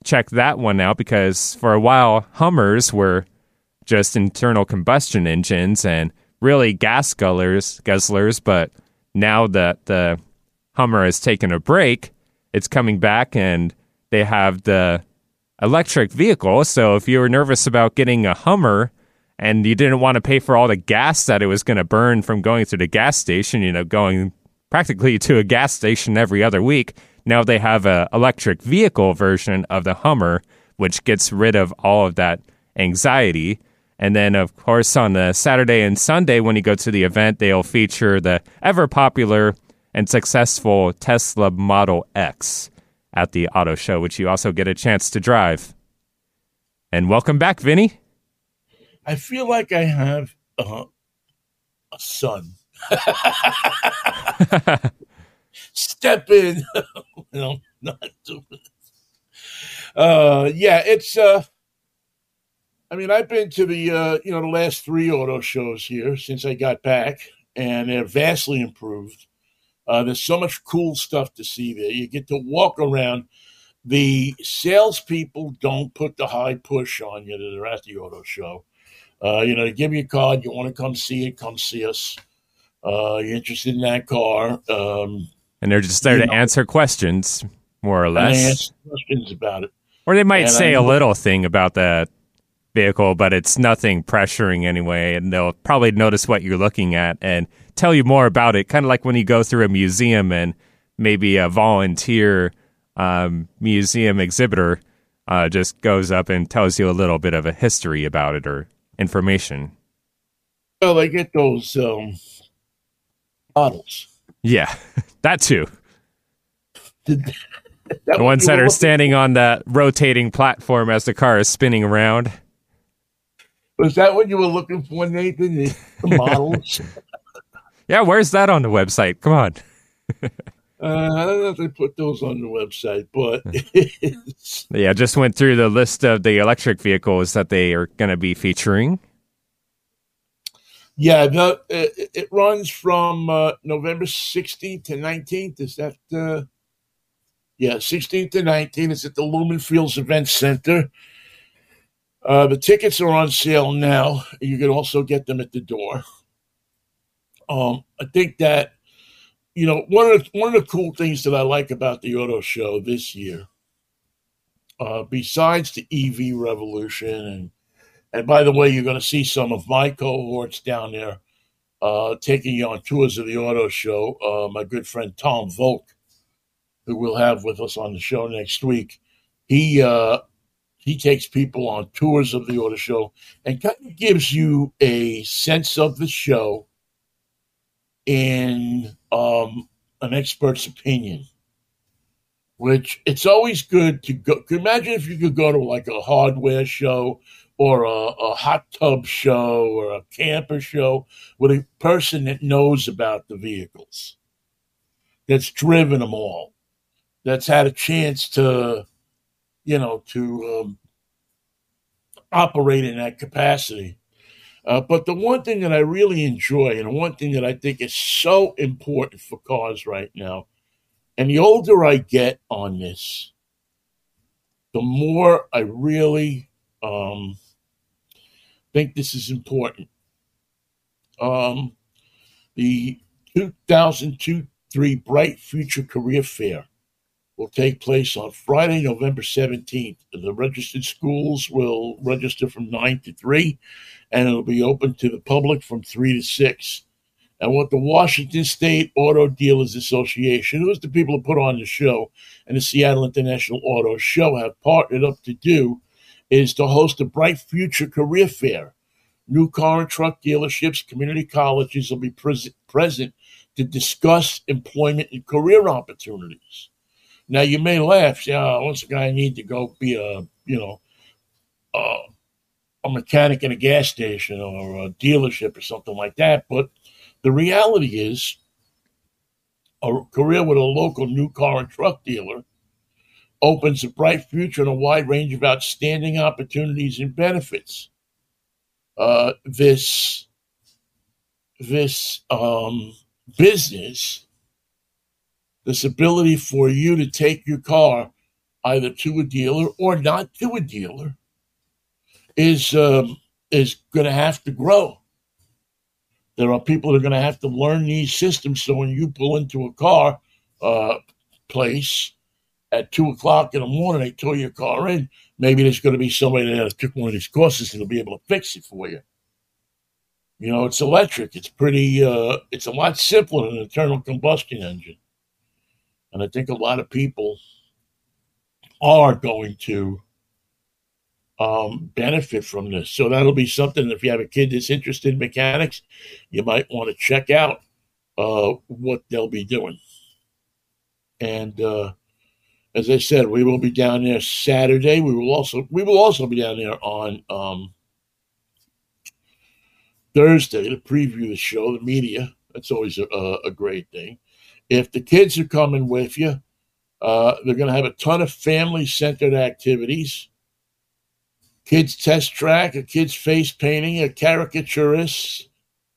check 0.05 0.29
that 0.31 0.59
one 0.59 0.81
out 0.81 0.99
because 0.99 1.55
for 1.55 1.73
a 1.73 1.81
while 1.81 2.27
Hummers 2.33 2.93
were 2.93 3.25
just 3.87 4.17
internal 4.17 4.67
combustion 4.67 5.27
engines 5.27 5.87
and 5.87 6.13
really 6.43 6.75
gas 6.75 7.15
guzzlers, 7.15 7.81
guzzlers, 7.85 8.39
but 8.43 8.71
now 9.15 9.47
that 9.47 9.87
the 9.87 10.21
Hummer 10.77 11.07
has 11.07 11.21
taken 11.21 11.53
a 11.53 11.59
break, 11.59 12.13
it's 12.53 12.69
coming 12.69 12.99
back 12.99 13.35
and 13.35 13.75
they 14.11 14.23
have 14.23 14.65
the 14.65 15.03
electric 15.63 16.13
vehicle. 16.13 16.67
So 16.67 16.97
if 16.97 17.09
you 17.09 17.21
were 17.21 17.31
nervous 17.31 17.67
about 17.67 17.95
getting 17.95 18.27
a 18.27 18.35
Hummer 18.35 18.93
and 19.39 19.65
you 19.65 19.75
didn't 19.75 20.01
want 20.01 20.17
to 20.17 20.21
pay 20.21 20.39
for 20.39 20.55
all 20.55 20.69
the 20.69 20.77
gas 20.77 21.25
that 21.25 21.41
it 21.41 21.47
was 21.47 21.63
going 21.63 21.79
to 21.79 21.85
burn 21.85 22.21
from 22.21 22.43
going 22.43 22.67
to 22.67 22.77
the 22.77 22.87
gas 22.87 23.17
station, 23.17 23.63
you 23.63 23.73
know, 23.73 23.85
going 23.85 24.35
practically 24.73 25.19
to 25.19 25.37
a 25.37 25.45
gas 25.45 25.71
station 25.71 26.17
every 26.17 26.43
other 26.43 26.63
week, 26.63 26.95
now 27.27 27.45
they 27.45 27.59
have 27.59 27.85
a 27.85 28.09
electric 28.11 28.63
vehicle 28.63 29.13
version 29.13 29.67
of 29.69 29.85
the 29.85 29.93
Hummer, 29.93 30.43
which 30.77 31.05
gets 31.05 31.31
rid 31.31 31.55
of 31.55 31.73
all 31.81 32.07
of 32.07 32.15
that 32.15 32.41
anxiety. 32.77 33.61
And 33.99 34.17
then, 34.17 34.35
of 34.35 34.57
course, 34.57 34.97
on 34.97 35.13
the 35.13 35.35
Saturday 35.35 35.83
and 35.83 35.99
Sunday, 35.99 36.41
when 36.41 36.57
you 36.57 36.63
go 36.63 36.75
to 36.75 36.91
the 36.91 37.03
event, 37.03 37.39
they'll 37.39 37.63
feature 37.63 38.19
the 38.19 38.41
ever 38.63 38.89
popular 38.89 39.55
and 39.93 40.09
successful 40.09 40.95
Tesla 40.95 41.51
Model 41.51 42.07
X 42.15 42.71
at 43.13 43.33
the 43.33 43.49
auto 43.49 43.75
show, 43.75 44.01
which 44.01 44.19
you 44.19 44.27
also 44.27 44.53
get 44.53 44.69
a 44.69 44.75
chance 44.75 45.11
to 45.11 45.21
drive. 45.21 45.75
And 46.91 47.11
welcome 47.11 47.39
back, 47.39 47.61
Vinnie. 47.61 48.01
I 49.05 49.17
feel 49.17 49.47
like 49.47 49.71
I 49.71 49.85
have 49.85 50.35
uh, 50.59 50.85
a 51.93 51.99
son. 51.99 52.55
Step 55.73 56.31
in. 56.31 56.63
no, 57.33 57.61
not 57.81 58.03
doing 58.25 58.45
Uh, 59.95 60.51
yeah, 60.55 60.83
it's 60.85 61.17
uh, 61.17 61.43
I 62.91 62.97
mean, 62.97 63.11
I've 63.11 63.29
been 63.29 63.51
to 63.51 63.67
the 63.67 63.91
uh, 63.91 64.19
you 64.25 64.33
know 64.33 64.41
the 64.41 64.49
last 64.49 64.85
three 64.85 65.11
auto 65.11 65.41
shows 65.41 65.85
here 65.85 66.17
since 66.17 66.45
I 66.45 66.55
got 66.55 66.83
back, 66.83 67.21
and 67.57 67.89
they're 67.89 68.05
vastly 68.05 68.61
improved. 68.61 69.27
Uh, 69.89 70.05
there's 70.05 70.23
so 70.23 70.39
much 70.39 70.63
cool 70.65 70.95
stuff 70.95 71.33
to 71.35 71.45
see 71.45 71.75
there. 71.75 71.91
You 71.91 72.07
get 72.09 72.29
to 72.29 72.39
walk 72.45 72.79
around. 72.79 73.25
The 73.85 74.35
salespeople 74.41 75.57
don't 75.61 75.93
put 75.95 76.17
the 76.17 76.29
high 76.29 76.55
push 76.55 77.01
on 77.01 77.27
you 77.27 77.37
that 77.37 77.51
they're 77.57 77.67
at 77.67 77.83
the 77.83 77.97
auto 77.97 78.23
show. 78.23 78.65
Uh, 79.25 79.41
you 79.41 79.57
know, 79.57 79.65
they 79.65 79.73
give 79.73 79.93
you 79.93 80.01
a 80.01 80.05
card. 80.05 80.45
You 80.45 80.53
want 80.53 80.69
to 80.69 80.83
come 80.83 80.95
see 80.95 81.27
it, 81.27 81.37
come 81.37 81.59
see 81.59 81.85
us. 81.87 82.17
Uh, 82.85 83.19
you're 83.19 83.37
interested 83.37 83.75
in 83.75 83.81
that 83.83 84.07
car. 84.07 84.61
Um, 84.69 85.29
and 85.61 85.71
they're 85.71 85.81
just 85.81 86.03
there 86.03 86.19
to 86.19 86.27
know. 86.27 86.33
answer 86.33 86.65
questions, 86.65 87.45
more 87.83 88.05
or 88.05 88.11
less. 88.11 88.73
questions 88.89 89.31
about 89.31 89.65
it. 89.65 89.71
Or 90.07 90.17
they 90.17 90.25
might 90.25 90.39
And 90.45 90.51
say 90.51 90.71
I- 90.75 90.81
a 90.81 90.83
little 90.83 91.15
thing 91.15 91.45
about 91.45 91.75
that 91.75 92.09
vehicle, 92.75 93.15
but 93.15 93.33
it's 93.33 93.59
nothing 93.59 94.03
pressuring 94.03 94.65
anyway. 94.65 95.15
And 95.15 95.33
they'll 95.33 95.53
probably 95.53 95.93
notice 95.93 96.27
what 96.27 96.43
you're 96.43 96.57
looking 96.59 96.95
at 96.95 97.19
and 97.21 97.47
tell 97.77 97.95
you 97.95 98.03
more 98.03 98.27
about 98.27 98.57
it. 98.57 98.69
Kind 98.69 98.85
of 98.85 98.89
like 98.89 99.05
when 99.05 99.15
you 99.15 99.25
go 99.25 99.43
through 99.43 99.65
a 99.65 99.69
museum 99.69 100.33
and 100.33 100.55
maybe 100.99 101.37
a 101.37 101.49
volunteer 101.49 102.53
um, 102.97 103.49
museum 103.61 104.19
exhibitor 104.21 104.81
uh, 105.29 105.49
just 105.49 105.81
goes 105.83 106.11
up 106.11 106.29
and 106.29 106.51
tells 106.51 106.79
you 106.79 106.91
a 106.91 106.93
little 106.93 107.19
bit 107.19 107.33
of 107.35 107.47
a 107.47 107.53
history 107.53 108.05
about 108.05 108.35
it 108.35 108.47
or 108.47 108.67
information. 108.99 109.71
Well, 110.81 110.95
they 110.97 111.09
get 111.09 111.31
those 111.33 111.77
um, 111.77 112.15
models. 113.55 114.07
Yeah, 114.43 114.75
that 115.23 115.41
too. 115.41 115.67
Did- 117.05 117.35
The 118.07 118.23
ones 118.25 118.47
that 118.47 118.59
are 118.59 118.71
standing 118.71 119.13
on 119.13 119.35
that 119.35 119.63
rotating 119.67 120.31
platform 120.31 120.89
as 120.89 121.05
the 121.05 121.13
car 121.13 121.39
is 121.39 121.47
spinning 121.47 121.85
around. 121.85 122.33
Was 123.77 123.97
that 123.97 124.15
what 124.15 124.31
you 124.31 124.39
were 124.39 124.47
looking 124.47 124.83
for, 124.83 125.07
Nathan? 125.07 125.57
The, 125.57 125.77
the 126.01 126.07
models? 126.17 126.81
Yeah, 127.89 128.01
where's 128.01 128.31
that 128.31 128.49
on 128.49 128.63
the 128.63 128.71
website? 128.71 129.21
Come 129.21 129.33
on. 129.35 129.55
uh, 130.23 130.29
I 130.83 131.27
don't 131.27 131.43
know 131.43 131.49
if 131.51 131.59
they 131.59 131.69
put 131.69 131.95
those 131.99 132.23
on 132.23 132.41
the 132.41 132.47
website, 132.47 133.09
but 133.13 133.43
Yeah, 134.71 134.95
just 134.95 135.19
went 135.19 135.35
through 135.35 135.57
the 135.57 135.69
list 135.69 136.03
of 136.03 136.23
the 136.23 136.39
electric 136.39 136.81
vehicles 136.81 137.35
that 137.35 137.51
they 137.51 137.75
are 137.75 137.89
going 137.99 138.11
to 138.11 138.17
be 138.17 138.33
featuring. 138.33 139.01
Yeah, 141.03 141.27
the, 141.27 141.61
it, 141.69 142.11
it 142.15 142.29
runs 142.31 142.71
from 142.71 143.29
uh, 143.29 143.55
November 143.65 144.05
16th 144.05 144.85
to 144.85 144.93
19th. 144.93 145.59
Is 145.59 145.75
that, 145.75 145.97
uh, 146.13 146.43
yeah, 147.59 147.75
16th 147.75 148.31
to 148.31 148.43
19th. 148.43 148.93
It's 148.93 149.05
at 149.05 149.17
the 149.17 149.25
Lumen 149.25 149.59
Fields 149.59 149.99
Event 149.99 150.29
Center. 150.29 150.93
Uh, 152.25 152.47
the 152.47 152.57
tickets 152.57 153.01
are 153.01 153.09
on 153.09 153.31
sale 153.31 153.73
now. 153.73 154.23
You 154.41 154.59
can 154.59 154.69
also 154.69 155.03
get 155.03 155.27
them 155.27 155.41
at 155.41 155.51
the 155.51 155.61
door. 155.61 156.05
Um, 157.49 157.83
I 158.01 158.05
think 158.15 158.39
that 158.39 158.75
you 159.57 159.67
know 159.67 159.85
one 159.89 160.09
of 160.09 160.23
the, 160.23 160.31
one 160.39 160.55
of 160.55 160.63
the 160.63 160.69
cool 160.69 160.95
things 160.95 161.25
that 161.25 161.35
I 161.35 161.43
like 161.43 161.73
about 161.73 162.03
the 162.03 162.15
auto 162.15 162.41
show 162.41 162.79
this 162.79 163.17
year, 163.17 163.49
uh, 164.79 165.03
besides 165.03 165.73
the 165.73 165.85
EV 165.91 166.37
revolution 166.39 167.27
and 167.27 167.51
and 168.13 168.27
by 168.27 168.43
the 168.43 168.53
way, 168.53 168.69
you're 168.69 168.85
going 168.85 169.01
to 169.01 169.01
see 169.01 169.25
some 169.25 169.53
of 169.53 169.69
my 169.69 169.91
cohorts 169.91 170.61
down 170.61 170.93
there 170.93 171.19
uh, 171.81 172.17
taking 172.21 172.55
you 172.55 172.69
on 172.69 172.83
tours 172.83 173.19
of 173.19 173.27
the 173.27 173.37
auto 173.37 173.69
show. 173.69 174.17
Uh, 174.23 174.53
my 174.53 174.65
good 174.65 174.87
friend 174.87 175.17
Tom 175.17 175.49
Voelk, 175.49 175.85
who 176.87 176.97
we'll 176.97 177.17
have 177.17 177.43
with 177.43 177.61
us 177.61 177.77
on 177.77 177.93
the 177.93 177.99
show 177.99 178.29
next 178.29 178.63
week, 178.63 179.01
he 179.47 179.83
uh, 179.83 180.19
he 180.77 180.99
takes 180.99 181.27
people 181.27 181.69
on 181.69 181.91
tours 181.91 182.35
of 182.35 182.47
the 182.47 182.59
auto 182.59 182.77
show 182.77 183.13
and 183.45 183.63
kind 183.63 183.77
of 183.85 183.97
gives 183.97 184.33
you 184.33 184.73
a 184.81 185.23
sense 185.25 185.79
of 185.79 185.97
the 185.97 186.07
show 186.07 186.67
in 188.05 188.97
um, 189.11 189.69
an 190.03 190.13
expert's 190.13 190.67
opinion. 190.67 191.25
Which 192.59 193.01
it's 193.07 193.27
always 193.27 193.63
good 193.63 194.05
to 194.05 194.13
go. 194.13 194.45
Imagine 194.51 194.93
if 194.93 195.09
you 195.09 195.19
could 195.19 195.35
go 195.35 195.51
to 195.51 195.59
like 195.59 195.89
a 195.89 196.01
hardware 196.01 196.65
show 196.65 197.21
or 197.63 197.85
a, 197.85 197.91
a 197.91 198.35
hot 198.35 198.67
tub 198.73 199.07
show 199.07 199.67
or 199.67 199.93
a 199.93 200.03
camper 200.11 200.61
show 200.61 201.07
with 201.39 201.53
a 201.53 201.65
person 201.79 202.25
that 202.25 202.43
knows 202.43 202.89
about 202.89 203.29
the 203.29 203.37
vehicles, 203.37 204.17
that's 205.29 205.49
driven 205.49 206.01
them 206.01 206.13
all, 206.13 206.55
that's 207.25 207.47
had 207.47 207.69
a 207.69 207.71
chance 207.71 208.29
to, 208.29 208.85
you 209.65 209.79
know, 209.79 210.03
to 210.07 210.61
um, 210.61 210.79
operate 212.33 212.85
in 212.85 212.97
that 212.97 213.17
capacity. 213.17 213.97
Uh, 214.67 214.81
but 214.81 215.07
the 215.07 215.15
one 215.15 215.45
thing 215.45 215.61
that 215.61 215.73
I 215.73 215.79
really 215.79 216.25
enjoy, 216.25 216.71
and 216.71 216.87
the 216.87 216.91
one 216.91 217.15
thing 217.15 217.31
that 217.31 217.45
I 217.45 217.53
think 217.53 217.81
is 217.81 217.95
so 217.95 218.55
important 218.55 219.21
for 219.21 219.39
cars 219.39 219.87
right 219.87 220.11
now, 220.17 220.49
and 221.17 221.31
the 221.31 221.39
older 221.39 221.85
I 221.85 221.99
get 221.99 222.41
on 222.51 222.81
this, 222.81 223.33
the 224.75 224.83
more 224.83 225.47
I 225.53 225.61
really 225.61 226.49
um, 226.83 227.37
think 228.73 228.95
this 228.95 229.15
is 229.15 229.31
important. 229.31 229.89
Um, 231.21 231.73
the 232.55 233.01
2002 233.37 234.47
3 234.73 234.95
Bright 234.97 235.39
Future 235.39 235.83
Career 235.83 236.23
Fair 236.23 236.65
will 237.37 237.49
take 237.49 237.81
place 237.81 238.17
on 238.17 238.31
Friday, 238.31 238.83
November 238.83 239.23
17th. 239.23 239.97
The 240.13 240.33
registered 240.33 240.85
schools 240.85 241.51
will 241.51 241.99
register 242.03 242.49
from 242.49 242.71
9 242.71 243.01
to 243.05 243.13
3, 243.13 243.59
and 244.11 244.29
it'll 244.29 244.43
be 244.43 244.63
open 244.63 244.95
to 244.95 245.11
the 245.11 245.21
public 245.21 245.63
from 245.63 245.83
3 245.83 246.15
to 246.15 246.23
6. 246.23 246.83
And 247.41 247.53
what 247.53 247.71
the 247.71 247.79
Washington 247.79 248.45
State 248.45 248.93
Auto 248.97 249.27
Dealers 249.27 249.75
Association, 249.75 250.61
who's 250.61 250.79
the 250.79 250.89
people 250.89 251.17
who 251.17 251.23
put 251.23 251.39
on 251.39 251.59
the 251.59 251.65
show, 251.65 252.11
and 252.47 252.57
the 252.57 252.61
Seattle 252.61 253.05
International 253.05 253.61
Auto 253.65 253.97
Show 253.99 254.37
have 254.37 254.61
partnered 254.63 255.05
up 255.05 255.21
to 255.25 255.35
do 255.35 255.81
is 256.33 256.55
to 256.55 256.67
host 256.67 256.99
a 257.03 257.05
Bright 257.05 257.39
Future 257.39 257.87
Career 257.87 258.27
Fair. 258.27 258.73
New 259.29 259.51
car 259.51 259.83
and 259.83 259.91
truck 259.91 260.23
dealerships, 260.23 260.87
community 260.87 261.25
colleges 261.25 261.91
will 261.91 261.99
be 261.99 262.11
pres- 262.11 262.49
present 262.67 263.13
to 263.55 263.65
discuss 263.65 264.41
employment 264.49 265.11
and 265.13 265.27
career 265.27 265.69
opportunities. 265.69 266.71
Now 267.29 267.43
you 267.43 267.59
may 267.59 267.79
laugh, 267.79 268.23
say, 268.23 268.33
"Oh, 268.33 268.65
what's 268.65 268.83
a 268.83 268.87
guy 268.87 269.11
need 269.11 269.37
to 269.37 269.43
go 269.43 269.77
be 269.79 269.95
a 269.95 270.27
you 270.47 270.59
know 270.59 270.81
uh, 271.75 272.09
a 272.85 272.89
mechanic 272.89 273.43
in 273.43 273.53
a 273.53 273.57
gas 273.57 273.89
station 273.89 274.41
or 274.41 274.87
a 274.87 274.91
dealership 274.91 275.57
or 275.57 275.61
something 275.61 275.97
like 275.97 276.17
that?" 276.17 276.47
But 276.49 276.71
the 277.21 277.31
reality 277.31 278.01
is, 278.01 278.39
a 279.83 280.01
career 280.11 280.43
with 280.43 280.57
a 280.57 280.61
local 280.61 281.07
new 281.07 281.29
car 281.29 281.59
and 281.59 281.69
truck 281.69 282.03
dealer 282.05 282.43
opens 283.43 283.83
a 283.83 283.89
bright 283.89 284.25
future 284.25 284.63
and 284.63 284.71
a 284.71 284.75
wide 284.75 285.09
range 285.09 285.35
of 285.35 285.43
outstanding 285.43 286.17
opportunities 286.17 287.01
and 287.01 287.15
benefits. 287.15 287.91
Uh, 288.97 289.33
this 289.45 290.27
this 291.59 292.23
um, 292.31 292.93
business, 293.37 294.27
this 295.65 295.85
ability 295.85 296.37
for 296.37 296.69
you 296.69 296.97
to 296.97 297.11
take 297.11 297.47
your 297.47 297.59
car 297.61 298.11
either 298.65 298.91
to 298.91 299.21
a 299.21 299.25
dealer 299.25 299.69
or 299.79 299.97
not 299.97 300.33
to 300.35 300.53
a 300.55 300.61
dealer, 300.61 301.17
is 302.37 302.75
um, 302.75 303.17
is 303.51 303.77
going 303.93 304.07
to 304.07 304.13
have 304.13 304.43
to 304.45 304.51
grow. 304.51 304.99
There 306.37 306.53
are 306.53 306.61
people 306.61 306.93
that 306.93 306.99
are 306.99 307.03
going 307.03 307.13
to 307.13 307.21
have 307.21 307.41
to 307.41 307.49
learn 307.49 307.85
these 307.85 308.15
systems. 308.15 308.63
So 308.63 308.75
when 308.75 308.89
you 308.89 309.09
pull 309.09 309.37
into 309.37 309.67
a 309.67 309.73
car 309.73 310.19
uh, 310.63 310.95
place 311.49 312.13
at 312.73 312.91
two 312.91 313.11
o'clock 313.11 313.55
in 313.55 313.61
the 313.61 313.67
morning, 313.67 314.03
they 314.03 314.11
tow 314.11 314.33
your 314.33 314.51
car 314.51 314.89
in. 314.89 315.09
Maybe 315.39 315.63
there's 315.63 315.81
going 315.81 315.93
to 315.93 315.99
be 315.99 316.11
somebody 316.11 316.53
that 316.53 316.79
took 316.79 316.97
one 316.97 317.09
of 317.09 317.13
these 317.13 317.29
courses 317.29 317.71
that'll 317.71 317.87
be 317.87 318.01
able 318.01 318.19
to 318.19 318.25
fix 318.27 318.57
it 318.57 318.65
for 318.65 318.89
you. 318.89 319.01
You 320.39 320.51
know, 320.51 320.65
it's 320.65 320.81
electric. 320.81 321.37
It's 321.37 321.49
pretty. 321.49 322.03
Uh, 322.03 322.39
it's 322.51 322.67
a 322.67 322.73
lot 322.73 322.99
simpler 322.99 323.47
than 323.47 323.59
an 323.59 323.63
internal 323.65 324.01
combustion 324.01 324.63
engine, 324.63 324.97
and 326.13 326.23
I 326.23 326.29
think 326.29 326.49
a 326.49 326.55
lot 326.55 326.81
of 326.81 326.91
people 326.91 327.39
are 328.81 329.15
going 329.15 329.55
to 329.61 330.01
um, 331.39 331.91
benefit 331.95 332.45
from 332.45 332.71
this. 332.73 332.91
So 332.91 333.09
that'll 333.09 333.33
be 333.33 333.47
something. 333.47 333.91
If 333.91 334.03
you 334.03 334.11
have 334.11 334.21
a 334.21 334.27
kid 334.27 334.51
that's 334.51 334.71
interested 334.71 335.13
in 335.13 335.21
mechanics, 335.21 335.83
you 336.31 336.43
might 336.43 336.67
want 336.71 336.91
to 336.91 336.97
check 336.99 337.31
out 337.31 337.61
uh, 338.19 338.55
what 338.67 339.05
they'll 339.11 339.29
be 339.29 339.45
doing. 339.45 339.79
And 341.21 341.61
uh, 341.61 341.93
as 342.75 342.89
I 342.89 342.99
said, 342.99 343.27
we 343.27 343.45
will 343.45 343.59
be 343.59 343.71
down 343.71 344.05
there 344.05 344.21
Saturday. 344.21 345.01
We 345.01 345.15
will 345.15 345.33
also 345.33 345.67
we 345.71 345.83
will 345.83 345.99
also 345.99 346.27
be 346.27 346.41
down 346.41 346.59
there 346.59 346.83
on 346.83 347.23
um, 347.29 347.75
Thursday 350.15 350.69
to 350.71 350.77
preview 350.77 351.29
the 351.29 351.37
show, 351.37 351.73
the 351.73 351.85
media. 351.85 352.33
That's 352.55 352.71
always 352.71 352.99
a, 352.99 353.37
a 353.45 353.51
great 353.51 353.89
thing. 353.91 354.19
If 354.71 354.91
the 354.91 355.01
kids 355.01 355.39
are 355.39 355.45
coming 355.45 355.89
with 355.89 356.17
you, 356.17 356.41
uh, 357.03 357.35
they're 357.45 357.55
going 357.55 357.69
to 357.69 357.77
have 357.77 357.85
a 357.85 357.93
ton 357.93 358.23
of 358.23 358.33
family 358.33 358.87
centered 358.87 359.35
activities. 359.35 360.29
Kids 361.65 361.97
test 361.97 362.35
track, 362.35 362.75
a 362.75 362.83
kids 362.83 363.15
face 363.15 363.53
painting, 363.53 364.03
a 364.03 364.09
caricaturist. 364.09 365.49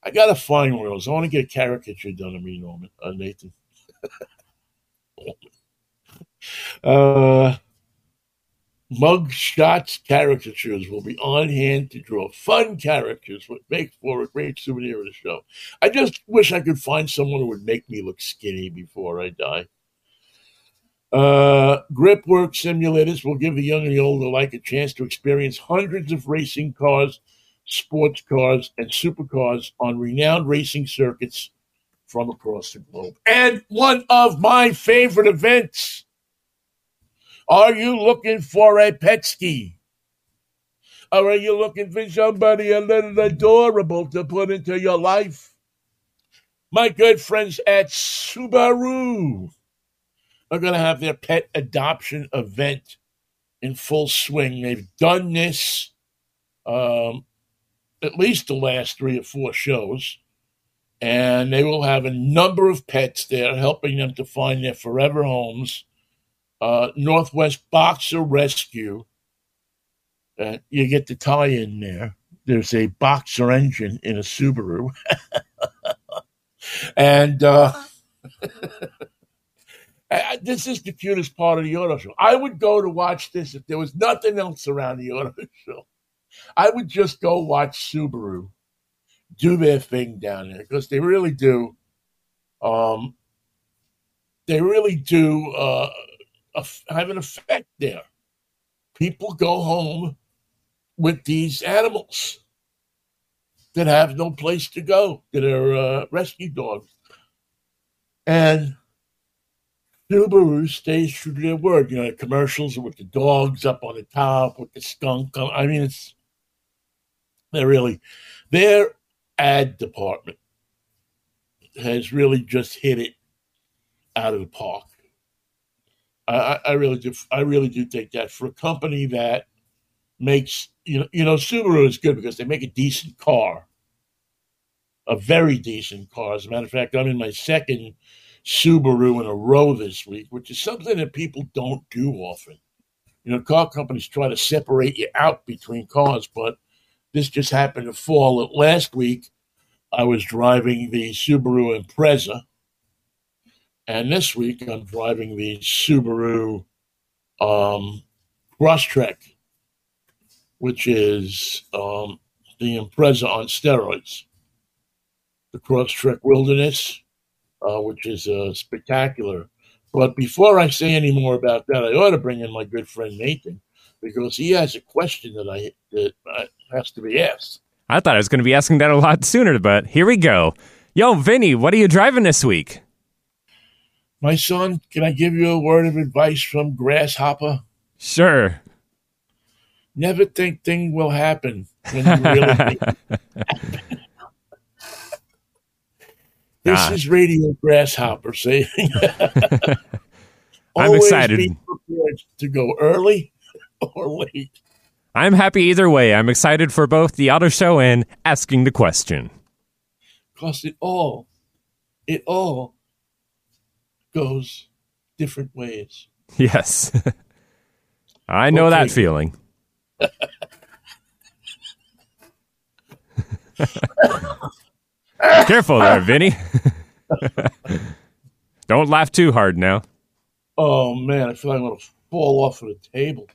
I 0.04 0.12
got 0.12 0.28
to 0.28 0.36
find 0.36 0.78
one. 0.78 0.88
I 0.88 1.10
want 1.10 1.24
to 1.24 1.30
get 1.30 1.46
a 1.46 1.48
caricature 1.48 2.12
done 2.12 2.36
of 2.36 2.44
me, 2.44 2.60
Norman, 2.60 2.90
uh, 3.02 3.12
Nathan. 3.12 3.54
uh, 6.84 7.58
Mug 8.90 9.32
Shots 9.32 10.00
caricatures 10.08 10.90
will 10.90 11.02
be 11.02 11.18
on 11.18 11.50
hand 11.50 11.92
to 11.92 12.00
draw 12.00 12.30
fun 12.30 12.78
characters, 12.78 13.50
what 13.50 13.62
make 13.70 13.94
for 13.94 14.22
a 14.22 14.28
great 14.28 14.60
souvenir 14.60 15.00
of 15.00 15.06
the 15.06 15.12
show. 15.12 15.42
I 15.82 15.90
just 15.90 16.22
wish 16.28 16.52
I 16.52 16.62
could 16.62 16.80
find 16.80 17.10
someone 17.10 17.42
who 17.42 17.48
would 17.48 17.66
make 17.66 17.90
me 17.90 18.02
look 18.02 18.22
skinny 18.22 18.70
before 18.70 19.20
I 19.20 19.30
die. 19.30 19.68
Uh, 21.12 21.82
grip 21.94 22.28
work 22.28 22.54
simulators 22.54 23.24
will 23.24 23.36
give 23.36 23.56
the 23.56 23.64
young 23.64 23.84
and 23.84 23.92
the 23.92 24.00
old 24.00 24.22
alike 24.22 24.54
a 24.54 24.60
chance 24.60 24.94
to 24.94 25.04
experience 25.04 25.58
hundreds 25.58 26.12
of 26.12 26.28
racing 26.28 26.74
cars, 26.74 27.22
sports 27.66 28.22
cars, 28.22 28.72
and 28.78 28.90
supercars 28.90 29.72
on 29.80 29.98
renowned 29.98 30.48
racing 30.48 30.86
circuits 30.86 31.52
from 32.08 32.30
across 32.30 32.74
the 32.74 32.80
globe. 32.80 33.18
And 33.26 33.64
one 33.70 34.04
of 34.10 34.40
my 34.40 34.72
favorite 34.74 35.28
events 35.28 36.05
are 37.48 37.74
you 37.74 37.98
looking 37.98 38.42
for 38.42 38.80
a 38.80 38.92
pet 38.92 39.26
ski? 39.26 39.78
Or 41.12 41.30
are 41.30 41.36
you 41.36 41.58
looking 41.58 41.92
for 41.92 42.10
somebody 42.10 42.72
a 42.72 42.80
little 42.80 43.20
adorable 43.20 44.08
to 44.08 44.24
put 44.24 44.52
into 44.52 44.80
your 44.80 44.98
life? 44.98 45.54
My 46.72 46.90
good 46.90 47.22
friends 47.22 47.60
at 47.66 47.88
Subaru 47.88 49.52
are 50.52 50.60
going 50.60 50.74
to 50.74 50.80
have 50.80 51.00
their 51.00 51.14
pet 51.14 51.50
adoption 51.54 52.28
event 52.34 52.98
in 53.62 53.76
full 53.76 54.08
swing. 54.08 54.62
They've 54.62 54.88
done 54.98 55.34
this 55.34 55.92
um, 56.66 57.26
at 58.02 58.18
least 58.18 58.48
the 58.48 58.56
last 58.56 58.98
three 58.98 59.20
or 59.20 59.24
four 59.24 59.54
shows, 59.54 60.18
and 61.02 61.54
they 61.54 61.64
will 61.64 61.84
have 61.84 62.06
a 62.06 62.12
number 62.12 62.70
of 62.70 62.88
pets 62.88 63.26
there 63.26 63.56
helping 63.56 63.98
them 63.98 64.14
to 64.16 64.26
find 64.26 64.64
their 64.64 64.74
forever 64.74 65.24
homes 65.24 65.86
uh, 66.62 66.90
Northwest 66.96 67.64
Boxer 67.72 68.22
Rescue. 68.22 69.06
Uh, 70.38 70.58
you 70.70 70.88
get 70.88 71.08
the 71.08 71.16
tie 71.16 71.48
in 71.48 71.80
there. 71.80 72.16
There's 72.46 72.74
a 72.74 72.88
boxer 72.88 73.52
engine 73.52 74.00
in 74.04 74.18
a 74.18 74.22
Subaru. 74.22 74.90
and 76.98 77.44
uh, 77.44 77.74
this 80.42 80.68
is 80.68 80.82
the 80.82 80.92
cutest 80.92 81.36
part 81.36 81.58
of 81.58 81.66
the 81.66 81.78
auto 81.78 81.98
show. 81.98 82.14
I 82.18 82.36
would 82.36 82.60
go 82.60 82.82
to 82.82 82.90
watch 82.90 83.32
this 83.32 83.56
if 83.56 83.66
there 83.68 83.78
was 83.78 83.96
nothing 83.96 84.40
else 84.40 84.68
around 84.68 84.98
the 84.98 85.12
auto 85.12 85.34
show. 85.66 85.86
I 86.56 86.70
would 86.70 86.88
just 86.88 87.22
go 87.22 87.40
watch 87.40 87.92
Subaru 87.92 88.50
do 89.38 89.58
their 89.58 89.80
thing 89.80 90.20
down 90.20 90.50
there 90.50 90.60
because 90.60 90.88
they 90.88 91.00
really 91.00 91.32
do. 91.32 91.76
Um, 92.62 93.16
they 94.48 94.62
really 94.62 94.96
do 94.96 95.52
uh, 95.52 95.90
have 96.90 97.10
an 97.10 97.18
effect 97.18 97.68
there. 97.80 98.04
People 98.98 99.34
go 99.34 99.62
home 99.62 100.18
with 100.98 101.24
these 101.26 101.62
animals 101.62 102.40
that 103.74 103.88
have 103.88 104.16
no 104.16 104.32
place 104.32 104.70
to 104.70 104.82
go, 104.82 105.24
that 105.34 105.44
are 105.44 105.76
uh, 105.76 106.06
rescue 106.12 106.50
dogs. 106.50 106.96
And 108.26 108.76
Subaru 110.12 110.70
stays 110.70 111.14
true 111.14 111.34
to 111.34 111.42
their 111.42 111.56
word. 111.56 111.92
You 111.92 111.98
know, 111.98 112.06
the 112.06 112.14
commercials 112.14 112.78
with 112.80 112.96
the 112.96 113.04
dogs 113.04 113.66
up 113.66 113.84
on 113.84 113.96
the 113.96 114.04
top, 114.04 114.60
with 114.60 114.72
the 114.74 114.82
skunk. 114.82 115.38
I 115.38 115.66
mean, 115.66 115.82
it's, 115.82 116.16
they're 117.52 117.68
really, 117.68 118.00
their 118.52 118.92
ad 119.38 119.78
department 119.78 120.38
has 121.82 122.14
really 122.14 122.42
just 122.42 122.76
hit 122.76 123.00
it 123.00 123.16
out 124.16 124.34
of 124.34 124.40
the 124.40 124.48
park. 124.48 124.86
I, 126.28 126.60
I 126.66 126.72
really 126.74 126.98
do. 126.98 127.14
I 127.32 127.42
really 127.42 127.70
do 127.70 127.86
think 127.86 128.12
that 128.12 128.32
for 128.32 128.48
a 128.48 128.52
company 128.52 129.06
that 129.08 129.48
makes 130.20 130.70
you 130.86 131.00
know, 131.00 131.08
you 131.12 131.24
know, 131.24 131.36
Subaru 131.36 131.88
is 131.88 131.98
good 131.98 132.16
because 132.16 132.38
they 132.38 132.46
make 132.46 132.64
a 132.64 132.68
decent 132.68 133.18
car, 133.18 133.68
a 135.08 135.16
very 135.16 135.58
decent 135.58 136.10
car. 136.12 136.36
As 136.36 136.46
a 136.46 136.50
matter 136.50 136.66
of 136.66 136.72
fact, 136.72 136.96
I'm 136.96 137.08
in 137.08 137.18
my 137.18 137.32
second 137.32 137.96
Subaru 138.46 139.20
in 139.22 139.28
a 139.28 139.36
row 139.36 139.74
this 139.74 140.06
week, 140.06 140.28
which 140.30 140.52
is 140.52 140.62
something 140.62 140.98
that 140.98 141.14
people 141.14 141.48
don't 141.54 141.84
do 141.90 142.14
often. 142.14 142.60
You 143.24 143.32
know, 143.32 143.42
car 143.42 143.70
companies 143.70 144.08
try 144.08 144.28
to 144.28 144.38
separate 144.38 144.98
you 144.98 145.08
out 145.16 145.46
between 145.48 145.88
cars, 145.88 146.28
but 146.28 146.58
this 147.14 147.30
just 147.30 147.50
happened 147.50 147.88
to 147.88 147.94
fall. 147.94 148.52
Last 148.54 148.96
week, 148.96 149.32
I 149.92 150.04
was 150.04 150.24
driving 150.24 150.92
the 150.92 151.12
Subaru 151.12 151.82
Impreza 151.82 152.42
and 153.88 154.12
this 154.12 154.36
week 154.36 154.68
I'm 154.68 154.86
driving 154.86 155.36
the 155.36 155.58
Subaru 155.60 156.66
um, 157.40 158.04
Crosstrek, 158.60 159.18
which 160.58 160.88
is 160.88 161.64
um, 161.74 162.20
the 162.60 162.78
Impreza 162.78 163.28
on 163.28 163.46
steroids. 163.46 164.24
The 165.52 165.60
Crosstrek 165.60 166.20
Wilderness, 166.24 167.02
uh, 167.62 167.82
which 167.82 168.06
is 168.06 168.28
uh, 168.28 168.54
spectacular. 168.54 169.50
But 169.94 170.16
before 170.16 170.60
I 170.60 170.70
say 170.70 170.94
any 170.94 171.14
more 171.14 171.36
about 171.36 171.66
that, 171.68 171.86
I 171.86 171.94
ought 171.94 172.10
to 172.10 172.18
bring 172.18 172.42
in 172.42 172.52
my 172.52 172.66
good 172.66 172.90
friend 172.90 173.18
Nathan 173.18 173.62
because 174.02 174.36
he 174.36 174.52
has 174.52 174.76
a 174.76 174.82
question 174.82 175.34
that 175.36 175.50
I 175.50 175.72
that 175.92 176.14
has 176.74 176.92
to 176.92 177.02
be 177.02 177.22
asked. 177.22 177.62
I 177.88 178.00
thought 178.00 178.16
I 178.16 178.18
was 178.18 178.28
going 178.28 178.40
to 178.40 178.44
be 178.44 178.54
asking 178.54 178.80
that 178.80 178.92
a 178.92 178.98
lot 178.98 179.24
sooner, 179.24 179.58
but 179.60 179.88
here 179.88 180.06
we 180.06 180.18
go. 180.18 180.54
Yo, 180.94 181.14
Vinnie, 181.14 181.56
what 181.56 181.74
are 181.74 181.78
you 181.78 181.88
driving 181.88 182.24
this 182.24 182.44
week? 182.44 182.82
My 184.22 184.36
son, 184.36 184.82
can 184.92 185.04
I 185.04 185.12
give 185.12 185.34
you 185.34 185.50
a 185.50 185.60
word 185.60 185.86
of 185.86 185.98
advice 185.98 186.42
from 186.42 186.76
Grasshopper? 186.76 187.62
Sure. 187.98 188.62
Never 189.96 190.26
think 190.26 190.64
thing 190.64 190.94
will 190.94 191.12
happen 191.12 191.68
when 191.92 192.06
you 192.06 192.24
really 192.24 192.56
think 192.76 192.82
This 196.66 196.80
ah. 196.80 196.94
is 196.94 197.08
Radio 197.08 197.56
Grasshopper 197.62 198.34
saying 198.34 198.66
I'm 200.76 200.96
excited. 200.96 201.38
Be 201.38 201.56
prepared 201.64 202.22
to 202.40 202.48
go 202.48 202.74
early 202.80 203.32
or 203.80 204.10
late. 204.10 204.50
I'm 205.14 205.34
happy 205.34 205.62
either 205.66 205.88
way. 205.88 206.16
I'm 206.16 206.28
excited 206.28 206.74
for 206.74 206.88
both 206.88 207.18
the 207.18 207.30
auto 207.30 207.50
show 207.50 207.80
and 207.80 208.04
asking 208.26 208.64
the 208.64 208.72
question. 208.72 209.30
Because 210.34 210.66
it 210.66 210.76
all, 210.80 211.28
it 212.08 212.24
all 212.26 212.75
goes 214.16 214.68
different 215.18 215.52
ways. 215.54 216.08
Yes. 216.38 216.92
I 218.28 218.50
know 218.50 218.72
that 218.72 218.90
feeling. 218.90 219.36
Careful 225.46 225.80
there, 225.80 226.00
Vinnie. 226.02 226.36
Don't 228.68 228.90
laugh 228.90 229.12
too 229.12 229.32
hard 229.32 229.58
now. 229.58 229.84
Oh 230.58 230.96
man, 230.96 231.30
I 231.30 231.36
feel 231.36 231.52
like 231.52 231.60
I'm 231.60 231.68
gonna 231.68 231.80
fall 232.10 232.44
off 232.46 232.64
of 232.64 232.70
the 232.70 232.80
table. 232.92 233.28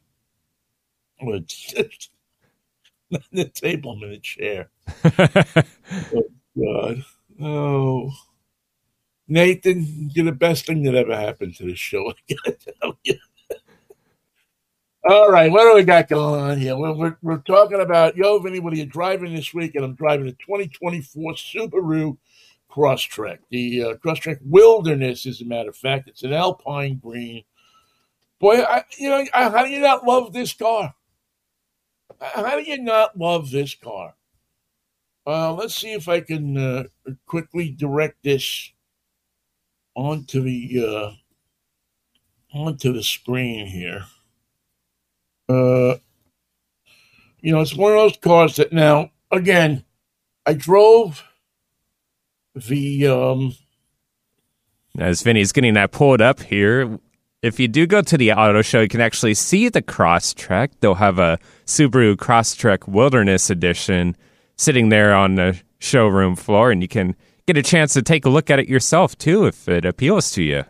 The 3.32 3.44
table, 3.54 3.92
I'm 3.92 4.02
in 4.04 4.10
a 4.12 4.18
chair. 4.18 4.70
oh 5.04 6.24
God. 6.58 7.04
Oh. 7.40 8.10
Nathan, 9.30 10.10
you're 10.12 10.24
the 10.24 10.32
best 10.32 10.66
thing 10.66 10.82
that 10.82 10.96
ever 10.96 11.16
happened 11.16 11.54
to 11.54 11.64
this 11.64 11.78
show. 11.78 12.12
I 12.46 12.56
tell 12.80 12.98
you. 13.04 13.14
All 15.08 15.30
right, 15.30 15.50
what 15.50 15.62
do 15.62 15.74
we 15.76 15.84
got 15.84 16.08
going 16.08 16.40
on 16.40 16.58
here? 16.58 16.76
We're, 16.76 16.92
we're, 16.92 17.16
we're 17.22 17.38
talking 17.38 17.80
about, 17.80 18.16
yo, 18.16 18.40
Vinnie, 18.40 18.58
what 18.58 18.72
are 18.72 18.76
you 18.76 18.86
driving 18.86 19.32
this 19.32 19.54
week? 19.54 19.76
And 19.76 19.84
I'm 19.84 19.94
driving 19.94 20.26
a 20.26 20.32
2024 20.32 21.34
Subaru 21.34 22.18
Crosstrek. 22.68 23.38
The 23.50 23.84
uh, 23.84 23.94
Crosstrek 23.94 24.40
Wilderness, 24.44 25.26
as 25.26 25.40
a 25.40 25.46
matter 25.46 25.70
of 25.70 25.76
fact. 25.76 26.08
It's 26.08 26.24
an 26.24 26.32
Alpine 26.32 26.98
green. 26.98 27.44
Boy, 28.40 28.62
I, 28.62 28.82
you 28.98 29.08
know, 29.08 29.24
I, 29.32 29.48
how 29.48 29.64
do 29.64 29.70
you 29.70 29.80
not 29.80 30.04
love 30.04 30.32
this 30.32 30.52
car? 30.52 30.92
How 32.20 32.56
do 32.56 32.62
you 32.62 32.82
not 32.82 33.16
love 33.16 33.52
this 33.52 33.76
car? 33.76 34.16
Uh, 35.24 35.54
let's 35.54 35.76
see 35.76 35.92
if 35.92 36.08
I 36.08 36.20
can 36.20 36.56
uh, 36.56 36.84
quickly 37.26 37.70
direct 37.70 38.24
this 38.24 38.72
onto 40.00 40.40
the 40.40 40.86
uh, 40.86 42.58
onto 42.58 42.92
the 42.92 43.02
screen 43.02 43.66
here. 43.66 44.04
Uh, 45.48 45.96
you 47.40 47.52
know, 47.52 47.60
it's 47.60 47.76
one 47.76 47.92
of 47.92 47.98
those 47.98 48.16
cars 48.16 48.56
that 48.56 48.72
now 48.72 49.10
again, 49.30 49.84
I 50.46 50.54
drove 50.54 51.22
the 52.54 53.06
um. 53.06 53.54
As 54.98 55.22
Vinnie's 55.22 55.52
getting 55.52 55.74
that 55.74 55.92
pulled 55.92 56.20
up 56.20 56.40
here, 56.40 56.98
if 57.42 57.60
you 57.60 57.68
do 57.68 57.86
go 57.86 58.02
to 58.02 58.18
the 58.18 58.32
auto 58.32 58.60
show, 58.60 58.80
you 58.80 58.88
can 58.88 59.00
actually 59.00 59.34
see 59.34 59.68
the 59.68 59.82
Crosstrek. 59.82 60.70
They'll 60.80 60.96
have 60.96 61.18
a 61.18 61.38
Subaru 61.64 62.16
Crosstrek 62.16 62.88
Wilderness 62.88 63.50
Edition 63.50 64.16
sitting 64.56 64.88
there 64.88 65.14
on 65.14 65.36
the 65.36 65.60
showroom 65.78 66.36
floor, 66.36 66.70
and 66.70 66.82
you 66.82 66.88
can 66.88 67.14
get 67.46 67.56
a 67.56 67.62
chance 67.62 67.92
to 67.94 68.02
take 68.02 68.24
a 68.24 68.30
look 68.30 68.50
at 68.50 68.58
it 68.58 68.68
yourself 68.68 69.16
too 69.16 69.46
if 69.46 69.68
it 69.68 69.84
appeals 69.84 70.30
to 70.32 70.42
you. 70.42 70.64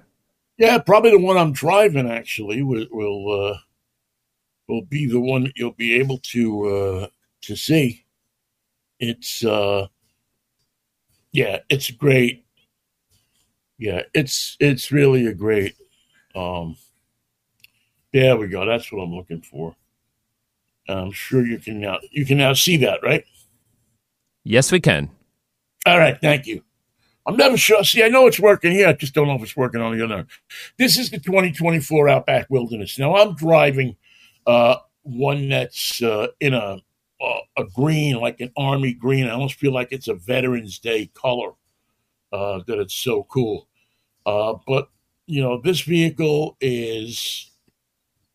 Yeah, 0.58 0.78
probably 0.78 1.10
the 1.12 1.18
one 1.18 1.38
I'm 1.38 1.52
driving 1.52 2.10
actually 2.10 2.62
will 2.62 2.86
will 2.90 3.52
uh, 3.52 3.58
will 4.68 4.82
be 4.82 5.06
the 5.06 5.20
one 5.20 5.44
that 5.44 5.52
you'll 5.56 5.72
be 5.72 5.94
able 5.94 6.18
to 6.18 6.68
uh, 6.68 7.06
to 7.42 7.56
see. 7.56 8.04
It's 8.98 9.44
uh, 9.44 9.86
yeah, 11.32 11.60
it's 11.68 11.90
great. 11.90 12.44
Yeah, 13.78 14.02
it's 14.12 14.56
it's 14.60 14.92
really 14.92 15.26
a 15.26 15.34
great. 15.34 15.76
Um, 16.34 16.76
there 18.12 18.36
we 18.36 18.48
go. 18.48 18.66
That's 18.66 18.92
what 18.92 19.02
I'm 19.02 19.14
looking 19.14 19.42
for. 19.42 19.74
I'm 20.88 21.12
sure 21.12 21.46
you 21.46 21.58
can 21.58 21.80
now 21.80 21.98
you 22.10 22.26
can 22.26 22.38
now 22.38 22.52
see 22.52 22.76
that, 22.78 23.02
right? 23.02 23.24
Yes, 24.44 24.72
we 24.72 24.80
can. 24.80 25.10
All 25.86 25.98
right, 25.98 26.18
thank 26.20 26.46
you. 26.46 26.62
I'm 27.26 27.36
never 27.36 27.56
sure. 27.56 27.84
See, 27.84 28.02
I 28.02 28.08
know 28.08 28.26
it's 28.26 28.40
working 28.40 28.72
here. 28.72 28.88
I 28.88 28.92
just 28.94 29.14
don't 29.14 29.28
know 29.28 29.36
if 29.36 29.42
it's 29.42 29.56
working 29.56 29.80
on 29.80 29.96
the 29.96 30.04
other. 30.04 30.26
This 30.78 30.98
is 30.98 31.10
the 31.10 31.18
2024 31.18 32.08
Outback 32.08 32.48
Wilderness. 32.50 32.98
Now 32.98 33.16
I'm 33.16 33.34
driving 33.36 33.96
uh, 34.46 34.76
one 35.02 35.48
that's 35.48 36.02
uh, 36.02 36.28
in 36.40 36.54
a 36.54 36.78
uh, 37.20 37.40
a 37.58 37.64
green, 37.74 38.16
like 38.16 38.40
an 38.40 38.50
army 38.56 38.94
green. 38.94 39.26
I 39.26 39.32
almost 39.32 39.56
feel 39.56 39.72
like 39.72 39.88
it's 39.92 40.08
a 40.08 40.14
Veterans 40.14 40.78
Day 40.78 41.10
color. 41.14 41.52
Uh, 42.32 42.60
that 42.66 42.78
it's 42.78 42.94
so 42.94 43.24
cool. 43.24 43.68
Uh, 44.26 44.54
but 44.66 44.88
you 45.26 45.42
know, 45.42 45.60
this 45.62 45.80
vehicle 45.82 46.56
is 46.60 47.50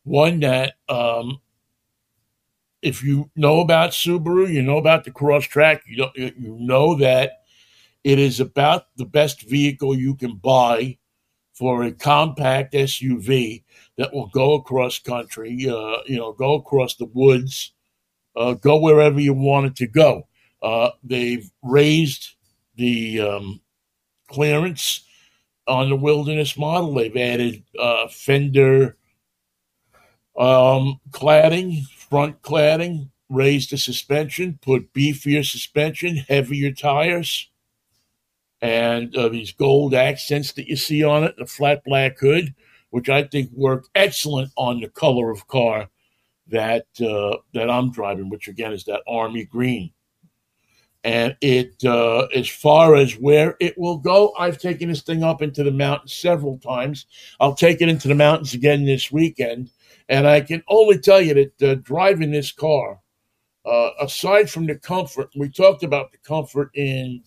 one 0.04 0.40
that 0.42 0.76
um, 0.90 1.40
if 2.86 3.04
you 3.04 3.32
know 3.36 3.62
about 3.62 3.92
Subaru, 3.92 4.48
you 4.48 4.62
know 4.62 4.78
about 4.78 5.04
the 5.04 5.12
Crosstrek, 5.12 5.82
you 5.88 5.98
know, 5.98 6.12
you 6.16 6.56
know 6.60 6.96
that 6.96 7.42
it 8.04 8.20
is 8.20 8.40
about 8.40 8.86
the 8.96 9.06
best 9.06 9.42
vehicle 9.42 9.96
you 9.96 10.14
can 10.16 10.36
buy 10.36 11.00
for 11.56 11.84
a 11.84 11.92
compact 11.92 12.74
SUV 12.74 13.64
that 13.98 14.14
will 14.14 14.28
go 14.28 14.54
across 14.54 15.00
country, 15.00 15.68
uh, 15.68 15.98
you 16.06 16.18
know, 16.18 16.34
go 16.34 16.54
across 16.54 16.96
the 16.96 17.06
woods, 17.06 17.74
uh, 18.36 18.54
go 18.54 18.80
wherever 18.80 19.20
you 19.20 19.34
want 19.34 19.66
it 19.66 19.76
to 19.78 19.88
go. 19.88 20.28
Uh, 20.62 20.92
they've 21.04 21.50
raised 21.64 22.36
the 22.76 23.20
um, 23.20 23.62
clearance 24.28 25.06
on 25.68 25.90
the 25.90 25.96
wilderness 25.96 26.56
model. 26.56 26.94
They've 26.94 27.18
added 27.18 27.64
uh, 27.80 28.10
fender 28.10 28.98
um, 30.38 31.00
cladding, 31.12 31.84
front 32.16 32.42
cladding, 32.42 33.10
raised 33.28 33.72
the 33.72 33.78
suspension, 33.78 34.58
put 34.62 34.94
beefier 34.94 35.46
suspension, 35.46 36.16
heavier 36.16 36.72
tires 36.72 37.50
and 38.62 39.14
uh, 39.18 39.28
these 39.28 39.52
gold 39.52 39.94
accents 39.94 40.54
that 40.54 40.70
you 40.70 40.78
see 40.78 41.04
on 41.04 41.26
it, 41.26 41.36
the 41.36 41.46
flat 41.46 41.84
black 41.84 42.18
hood, 42.18 42.56
which 42.90 43.10
I 43.10 43.24
think 43.24 43.52
work 43.52 43.90
excellent 43.96 44.54
on 44.56 44.80
the 44.80 44.88
color 44.88 45.30
of 45.30 45.50
car 45.50 45.90
that 46.48 46.86
uh, 47.02 47.36
that 47.54 47.70
I'm 47.70 47.92
driving, 47.92 48.30
which 48.30 48.48
again 48.48 48.72
is 48.72 48.86
that 48.86 49.02
army 49.06 49.44
green. 49.44 49.92
And 51.06 51.38
it, 51.40 51.86
uh, 51.86 52.26
as 52.34 52.50
far 52.50 52.96
as 52.96 53.14
where 53.14 53.56
it 53.60 53.78
will 53.78 54.00
go, 54.00 54.34
I've 54.40 54.58
taken 54.58 54.90
this 54.90 55.04
thing 55.04 55.22
up 55.22 55.44
into 55.44 55.64
the 55.64 55.70
mountains 55.70 56.14
several 56.14 56.58
times. 56.58 57.06
I'll 57.40 57.54
take 57.54 57.80
it 57.80 57.90
into 57.90 58.08
the 58.08 58.16
mountains 58.16 58.56
again 58.56 58.86
this 58.86 59.12
weekend, 59.12 59.70
and 60.10 60.28
I 60.28 60.42
can 60.42 60.64
only 60.68 60.98
tell 60.98 61.22
you 61.22 61.36
that 61.36 61.62
uh, 61.62 61.76
driving 61.76 62.32
this 62.32 62.52
car, 62.52 63.00
uh, 63.68 63.90
aside 64.02 64.50
from 64.50 64.66
the 64.66 64.80
comfort, 64.80 65.30
we 65.36 65.48
talked 65.48 65.84
about 65.84 66.12
the 66.12 66.18
comfort 66.18 66.72
in 66.74 67.22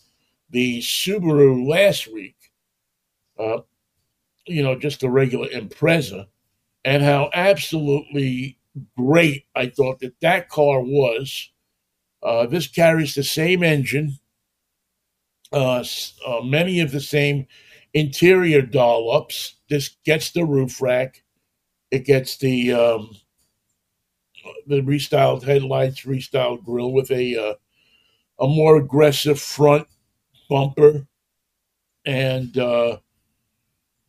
the 0.50 0.80
Subaru 0.80 1.64
last 1.68 2.12
week, 2.12 2.34
uh, 3.38 3.58
you 4.48 4.64
know, 4.64 4.76
just 4.76 5.04
a 5.04 5.08
regular 5.08 5.46
Impreza, 5.50 6.26
and 6.84 7.04
how 7.04 7.30
absolutely 7.32 8.58
great 8.96 9.44
I 9.54 9.68
thought 9.68 10.00
that 10.00 10.18
that 10.20 10.48
car 10.48 10.80
was. 10.80 11.52
Uh, 12.22 12.46
this 12.46 12.66
carries 12.66 13.14
the 13.14 13.22
same 13.22 13.62
engine, 13.62 14.18
uh, 15.52 15.84
uh, 16.26 16.40
many 16.42 16.80
of 16.80 16.90
the 16.90 17.00
same 17.00 17.46
interior 17.94 18.62
doll 18.62 19.12
ups. 19.12 19.54
This 19.68 19.96
gets 20.04 20.30
the 20.30 20.44
roof 20.44 20.82
rack, 20.82 21.22
it 21.90 22.04
gets 22.04 22.36
the 22.36 22.72
um, 22.72 23.16
the 24.66 24.80
restyled 24.82 25.42
headlights, 25.42 26.02
restyled 26.02 26.64
grill 26.64 26.92
with 26.92 27.10
a 27.10 27.36
uh, 27.36 27.54
a 28.40 28.46
more 28.46 28.76
aggressive 28.76 29.40
front 29.40 29.86
bumper 30.48 31.06
and 32.04 32.56
uh, 32.58 32.98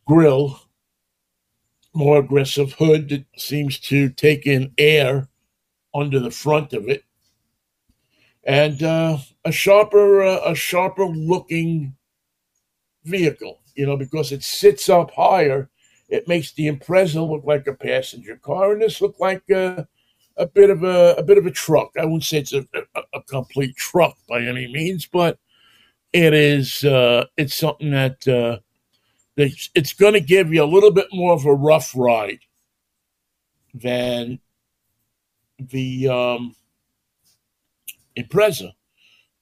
grill, 0.06 0.60
more 1.94 2.18
aggressive 2.18 2.72
hood 2.72 3.08
that 3.10 3.24
seems 3.36 3.78
to 3.78 4.08
take 4.10 4.46
in 4.46 4.72
air 4.78 5.28
under 5.94 6.20
the 6.20 6.30
front 6.30 6.72
of 6.72 6.88
it, 6.88 7.04
and 8.50 8.82
uh, 8.82 9.18
a 9.44 9.52
sharper, 9.52 10.22
uh, 10.22 10.40
a 10.44 10.56
sharper 10.56 11.06
looking 11.06 11.94
vehicle. 13.04 13.60
You 13.76 13.86
know, 13.86 13.96
because 13.96 14.32
it 14.32 14.42
sits 14.42 14.88
up 14.88 15.12
higher, 15.12 15.70
it 16.08 16.26
makes 16.26 16.52
the 16.52 16.66
Impreza 16.66 17.26
look 17.26 17.44
like 17.44 17.68
a 17.68 17.74
passenger 17.74 18.36
car, 18.36 18.72
and 18.72 18.82
this 18.82 19.00
look 19.00 19.14
like 19.20 19.48
a, 19.50 19.86
a 20.36 20.46
bit 20.46 20.68
of 20.68 20.82
a, 20.82 21.14
a 21.16 21.22
bit 21.22 21.38
of 21.38 21.46
a 21.46 21.52
truck. 21.52 21.92
I 21.96 22.04
wouldn't 22.04 22.24
say 22.24 22.38
it's 22.38 22.52
a, 22.52 22.66
a, 22.74 23.02
a 23.14 23.22
complete 23.22 23.76
truck 23.76 24.18
by 24.28 24.42
any 24.42 24.66
means, 24.70 25.06
but 25.06 25.38
it 26.12 26.34
is 26.34 26.82
uh, 26.82 27.26
it's 27.36 27.54
something 27.54 27.92
that 27.92 28.26
uh, 28.26 28.58
it's, 29.36 29.70
it's 29.76 29.92
going 29.92 30.14
to 30.14 30.20
give 30.20 30.52
you 30.52 30.64
a 30.64 30.74
little 30.74 30.90
bit 30.90 31.06
more 31.12 31.34
of 31.34 31.46
a 31.46 31.54
rough 31.54 31.92
ride 31.94 32.40
than 33.72 34.40
the 35.60 36.08
um, 36.08 36.56
Impreza, 38.16 38.72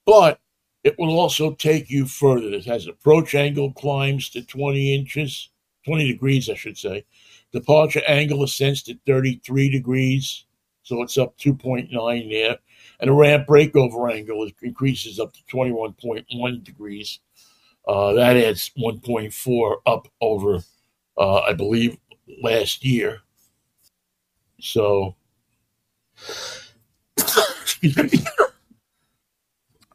but 0.05 0.39
it 0.83 0.97
will 0.97 1.19
also 1.19 1.53
take 1.53 1.89
you 1.89 2.05
further. 2.05 2.49
It 2.53 2.65
has 2.65 2.87
approach 2.87 3.35
angle 3.35 3.73
climbs 3.73 4.29
to 4.29 4.41
20 4.41 4.95
inches, 4.95 5.49
20 5.85 6.07
degrees, 6.07 6.49
I 6.49 6.55
should 6.55 6.77
say. 6.77 7.05
Departure 7.51 8.01
angle 8.07 8.43
ascends 8.43 8.83
to 8.83 8.97
33 9.05 9.69
degrees, 9.69 10.45
so 10.83 11.01
it's 11.01 11.17
up 11.17 11.37
2.9 11.37 12.29
there 12.29 12.57
and 12.99 13.09
the 13.09 13.13
ramp 13.13 13.47
breakover 13.47 14.11
angle 14.11 14.49
increases 14.61 15.19
up 15.19 15.33
to 15.33 15.39
21.1 15.55 16.63
degrees. 16.63 17.19
Uh, 17.87 18.13
that 18.13 18.37
adds 18.37 18.71
1.4 18.77 19.75
up 19.85 20.07
over, 20.21 20.59
uh, 21.17 21.39
I 21.39 21.53
believe, 21.53 21.97
last 22.43 22.83
year. 22.85 23.21
So, 24.59 25.15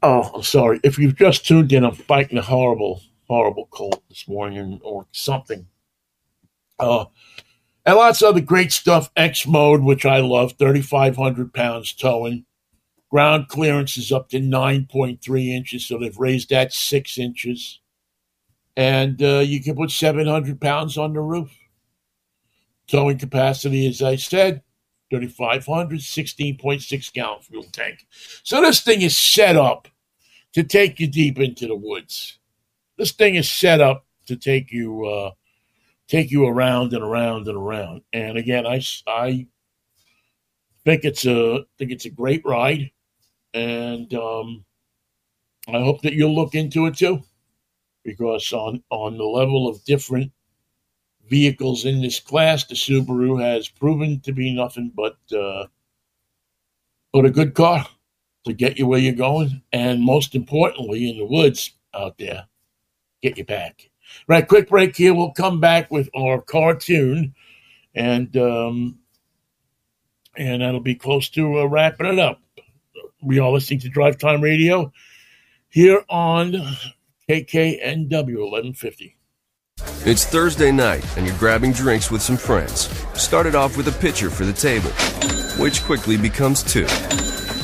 oh, 0.04 0.30
I'm 0.34 0.42
sorry. 0.42 0.80
If 0.84 0.98
you've 0.98 1.16
just 1.16 1.46
tuned 1.46 1.72
in, 1.72 1.84
I'm 1.84 1.94
fighting 1.94 2.36
a 2.36 2.42
horrible, 2.42 3.00
horrible 3.26 3.68
cold 3.70 4.02
this 4.08 4.28
morning 4.28 4.80
or 4.84 5.06
something. 5.12 5.66
Uh, 6.78 7.06
and 7.86 7.96
lots 7.96 8.22
of 8.22 8.28
other 8.28 8.40
great 8.40 8.70
stuff. 8.70 9.10
X 9.16 9.46
mode, 9.46 9.82
which 9.82 10.04
I 10.04 10.18
love, 10.18 10.54
3,500 10.58 11.54
pounds 11.54 11.92
towing. 11.94 12.44
Ground 13.10 13.48
clearance 13.48 13.96
is 13.96 14.12
up 14.12 14.28
to 14.30 14.40
9.3 14.40 15.48
inches, 15.48 15.86
so 15.86 15.98
they've 15.98 16.18
raised 16.18 16.50
that 16.50 16.72
six 16.72 17.16
inches. 17.16 17.80
And 18.76 19.22
uh, 19.22 19.38
you 19.38 19.62
can 19.62 19.76
put 19.76 19.90
700 19.90 20.60
pounds 20.60 20.98
on 20.98 21.12
the 21.14 21.20
roof. 21.20 21.50
Towing 22.88 23.18
capacity, 23.18 23.86
as 23.86 24.02
I 24.02 24.16
said, 24.16 24.62
3,500, 25.10 26.00
16.6 26.00 27.12
gallon 27.12 27.40
fuel 27.40 27.64
tank. 27.72 28.06
So 28.42 28.60
this 28.60 28.82
thing 28.82 29.00
is 29.00 29.16
set 29.16 29.56
up 29.56 29.88
to 30.54 30.62
take 30.64 30.98
you 31.00 31.06
deep 31.06 31.38
into 31.38 31.66
the 31.66 31.76
woods. 31.76 32.38
This 32.96 33.12
thing 33.12 33.34
is 33.34 33.50
set 33.50 33.80
up 33.80 34.06
to 34.26 34.36
take 34.36 34.72
you 34.72 35.04
uh, 35.04 35.30
take 36.08 36.30
you 36.30 36.46
around 36.46 36.92
and 36.92 37.02
around 37.02 37.48
and 37.48 37.56
around. 37.56 38.02
And 38.12 38.38
again, 38.38 38.66
I, 38.66 38.82
I 39.06 39.46
think 40.84 41.04
it's 41.04 41.26
a 41.26 41.64
think 41.78 41.90
it's 41.90 42.06
a 42.06 42.10
great 42.10 42.42
ride 42.44 42.90
and 43.54 44.12
um, 44.14 44.64
I 45.68 45.80
hope 45.80 46.02
that 46.02 46.12
you'll 46.12 46.34
look 46.34 46.54
into 46.54 46.86
it 46.86 46.96
too, 46.96 47.22
because 48.04 48.52
on 48.52 48.82
on 48.90 49.16
the 49.16 49.24
level 49.24 49.68
of 49.68 49.84
different 49.84 50.32
vehicles 51.28 51.84
in 51.86 52.02
this 52.02 52.20
class, 52.20 52.64
the 52.64 52.74
Subaru 52.74 53.40
has 53.40 53.68
proven 53.68 54.20
to 54.20 54.32
be 54.32 54.52
nothing 54.52 54.92
but 54.94 55.16
uh, 55.32 55.66
but 57.12 57.24
a 57.24 57.30
good 57.30 57.54
car 57.54 57.86
to 58.44 58.52
get 58.52 58.78
you 58.78 58.86
where 58.86 58.98
you're 58.98 59.14
going, 59.14 59.62
and 59.72 60.02
most 60.02 60.34
importantly, 60.34 61.10
in 61.10 61.18
the 61.18 61.24
woods 61.24 61.72
out 61.94 62.18
there, 62.18 62.46
get 63.22 63.38
you 63.38 63.44
back. 63.44 63.90
Right, 64.28 64.46
quick 64.46 64.68
break 64.68 64.96
here. 64.96 65.14
We'll 65.14 65.32
come 65.32 65.60
back 65.60 65.90
with 65.90 66.08
our 66.14 66.42
CarTune, 66.42 67.32
and 67.94 68.36
um, 68.36 68.98
and 70.36 70.62
that'll 70.62 70.80
be 70.80 70.94
close 70.94 71.28
to 71.30 71.60
uh, 71.60 71.64
wrapping 71.64 72.06
it 72.06 72.18
up. 72.18 72.40
We 73.22 73.38
are 73.38 73.50
listening 73.50 73.80
to 73.80 73.90
DriveTime 73.90 74.42
Radio 74.42 74.92
here 75.68 76.04
on 76.08 76.52
KKNW 77.28 78.10
1150. 78.10 79.16
It's 80.06 80.26
Thursday 80.26 80.70
night, 80.70 81.04
and 81.16 81.26
you're 81.26 81.38
grabbing 81.38 81.72
drinks 81.72 82.10
with 82.10 82.22
some 82.22 82.36
friends. 82.36 82.88
Started 83.14 83.54
off 83.54 83.76
with 83.76 83.88
a 83.88 83.92
pitcher 84.00 84.30
for 84.30 84.44
the 84.44 84.52
table. 84.52 84.90
which 85.58 85.82
quickly 85.84 86.16
becomes 86.16 86.62
two. 86.62 86.86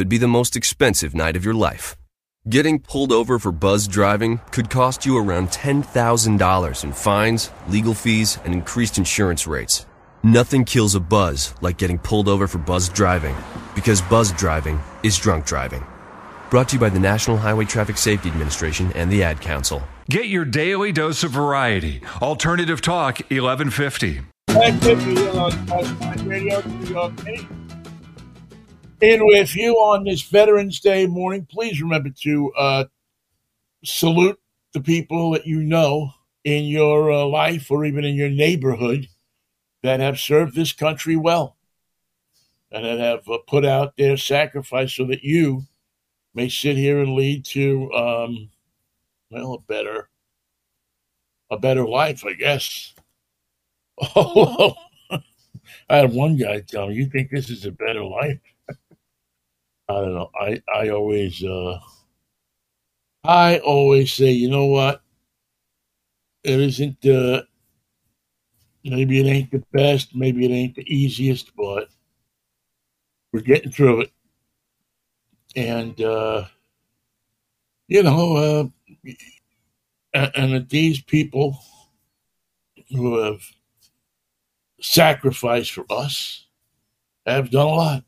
could 0.00 0.08
be 0.08 0.16
the 0.16 0.26
most 0.26 0.56
expensive 0.56 1.14
night 1.14 1.36
of 1.36 1.44
your 1.44 1.52
life. 1.52 1.94
Getting 2.48 2.78
pulled 2.78 3.12
over 3.12 3.38
for 3.38 3.52
buzz 3.52 3.86
driving 3.86 4.40
could 4.50 4.70
cost 4.70 5.04
you 5.04 5.18
around 5.18 5.48
$10,000 5.48 6.84
in 6.84 6.92
fines, 6.94 7.50
legal 7.68 7.92
fees, 7.92 8.38
and 8.46 8.54
increased 8.54 8.96
insurance 8.96 9.46
rates. 9.46 9.84
Nothing 10.22 10.64
kills 10.64 10.94
a 10.94 11.00
buzz 11.00 11.52
like 11.60 11.76
getting 11.76 11.98
pulled 11.98 12.28
over 12.28 12.46
for 12.46 12.56
buzz 12.56 12.88
driving, 12.88 13.36
because 13.74 14.00
buzz 14.00 14.32
driving 14.32 14.80
is 15.02 15.18
drunk 15.18 15.44
driving. 15.44 15.84
Brought 16.48 16.70
to 16.70 16.76
you 16.76 16.80
by 16.80 16.88
the 16.88 16.98
National 16.98 17.36
Highway 17.36 17.66
Traffic 17.66 17.98
Safety 17.98 18.30
Administration 18.30 18.90
and 18.94 19.12
the 19.12 19.22
Ad 19.22 19.42
Council. 19.42 19.82
Get 20.08 20.28
your 20.28 20.46
daily 20.46 20.92
dose 20.92 21.22
of 21.24 21.32
variety. 21.32 22.00
Alternative 22.22 22.80
Talk 22.80 23.18
1150. 23.28 24.22
And 29.02 29.22
with 29.24 29.56
you 29.56 29.76
on 29.76 30.04
this 30.04 30.22
Veterans 30.22 30.78
Day 30.80 31.06
morning, 31.06 31.46
please 31.50 31.80
remember 31.80 32.10
to 32.22 32.52
uh, 32.52 32.84
salute 33.84 34.38
the 34.72 34.80
people 34.80 35.30
that 35.32 35.46
you 35.46 35.62
know 35.62 36.12
in 36.44 36.64
your 36.64 37.10
uh, 37.10 37.24
life 37.24 37.70
or 37.70 37.84
even 37.84 38.04
in 38.04 38.14
your 38.14 38.28
neighborhood 38.28 39.08
that 39.82 40.00
have 40.00 40.20
served 40.20 40.54
this 40.54 40.72
country 40.72 41.16
well 41.16 41.56
and 42.70 42.84
that 42.84 42.98
have 42.98 43.28
uh, 43.28 43.38
put 43.46 43.64
out 43.64 43.96
their 43.96 44.16
sacrifice 44.16 44.94
so 44.94 45.06
that 45.06 45.24
you 45.24 45.64
may 46.34 46.48
sit 46.48 46.76
here 46.76 47.00
and 47.00 47.14
lead 47.14 47.44
to, 47.44 47.92
um, 47.92 48.50
well, 49.30 49.54
a 49.54 49.60
better, 49.60 50.08
a 51.50 51.58
better 51.58 51.86
life, 51.86 52.24
I 52.24 52.34
guess. 52.34 52.94
Oh, 54.16 54.74
I 55.90 55.96
had 55.96 56.12
one 56.12 56.36
guy 56.36 56.60
tell 56.60 56.88
me, 56.88 56.94
"You 56.94 57.06
think 57.06 57.30
this 57.30 57.50
is 57.50 57.64
a 57.66 57.72
better 57.72 58.04
life?" 58.04 58.38
I 59.90 60.00
don't 60.02 60.14
know. 60.14 60.30
I 60.40 60.62
I 60.72 60.88
always 60.90 61.42
uh, 61.42 61.78
I 63.24 63.58
always 63.58 64.12
say, 64.12 64.30
you 64.30 64.48
know 64.48 64.66
what? 64.66 65.02
It 66.44 66.60
isn't. 66.60 67.04
Uh, 67.04 67.42
maybe 68.84 69.20
it 69.20 69.26
ain't 69.26 69.50
the 69.50 69.64
best. 69.72 70.14
Maybe 70.14 70.46
it 70.46 70.52
ain't 70.54 70.76
the 70.76 70.86
easiest, 70.86 71.54
but 71.56 71.88
we're 73.32 73.40
getting 73.40 73.72
through 73.72 74.02
it. 74.02 74.12
And 75.56 76.00
uh, 76.00 76.44
you 77.88 78.04
know, 78.04 78.72
uh, 80.14 80.28
and, 80.36 80.68
these 80.68 81.02
people 81.02 81.58
who 82.90 83.18
have 83.18 83.42
sacrificed 84.80 85.72
for 85.72 85.84
us 85.90 86.46
have 87.26 87.50
done 87.50 87.66
a 87.66 87.70
lot. 87.70 88.04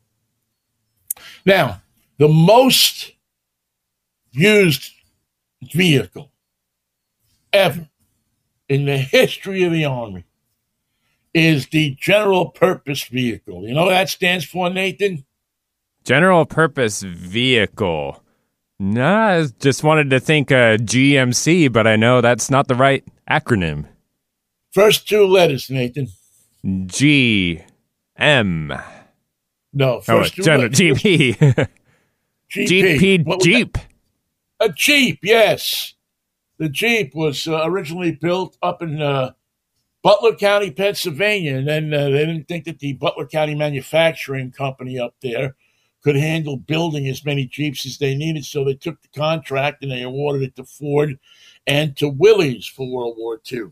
Now, 1.45 1.81
the 2.17 2.27
most 2.27 3.11
used 4.31 4.91
vehicle 5.71 6.31
ever 7.51 7.87
in 8.69 8.85
the 8.85 8.97
history 8.97 9.63
of 9.63 9.71
the 9.71 9.85
Army 9.85 10.25
is 11.33 11.67
the 11.67 11.95
general 11.99 12.47
purpose 12.47 13.03
vehicle. 13.05 13.67
You 13.67 13.73
know 13.73 13.85
what 13.85 13.91
that 13.91 14.09
stands 14.09 14.45
for, 14.45 14.69
Nathan? 14.69 15.25
General 16.03 16.45
purpose 16.45 17.01
vehicle. 17.01 18.21
Nah, 18.79 19.27
I 19.27 19.47
just 19.59 19.83
wanted 19.83 20.09
to 20.09 20.19
think 20.19 20.51
uh, 20.51 20.77
GMC, 20.77 21.71
but 21.71 21.87
I 21.87 21.95
know 21.95 22.21
that's 22.21 22.49
not 22.49 22.67
the 22.67 22.75
right 22.75 23.03
acronym. 23.29 23.85
First 24.71 25.07
two 25.07 25.25
letters, 25.25 25.69
Nathan. 25.69 26.07
G 26.85 27.61
M. 28.17 28.73
No, 29.73 29.95
Oh, 29.97 30.01
first 30.01 30.35
two 30.35 30.43
Gen- 30.43 30.59
letters. 30.61 30.79
GP. 30.79 31.67
GP. 32.49 32.99
GP 33.25 33.41
Jeep. 33.41 33.73
that? 33.73 33.85
A 34.59 34.69
Jeep, 34.69 35.19
yes. 35.23 35.93
The 36.57 36.69
Jeep 36.69 37.15
was 37.15 37.47
uh, 37.47 37.61
originally 37.65 38.11
built 38.11 38.57
up 38.61 38.81
in 38.81 39.01
uh, 39.01 39.31
Butler 40.03 40.35
County, 40.35 40.69
Pennsylvania, 40.71 41.57
and 41.57 41.67
then 41.67 41.93
uh, 41.93 42.05
they 42.09 42.25
didn't 42.25 42.47
think 42.47 42.65
that 42.65 42.79
the 42.79 42.93
Butler 42.93 43.25
County 43.25 43.55
Manufacturing 43.55 44.51
Company 44.51 44.99
up 44.99 45.15
there 45.21 45.55
could 46.03 46.15
handle 46.15 46.57
building 46.57 47.07
as 47.07 47.25
many 47.25 47.45
Jeeps 47.47 47.85
as 47.85 47.97
they 47.97 48.13
needed, 48.13 48.45
so 48.45 48.63
they 48.63 48.75
took 48.75 49.01
the 49.01 49.07
contract 49.19 49.81
and 49.81 49.91
they 49.91 50.03
awarded 50.03 50.43
it 50.43 50.55
to 50.57 50.63
Ford 50.65 51.17
and 51.65 51.95
to 51.97 52.09
Willys 52.09 52.67
for 52.67 52.87
World 52.87 53.15
War 53.17 53.41
II. 53.51 53.71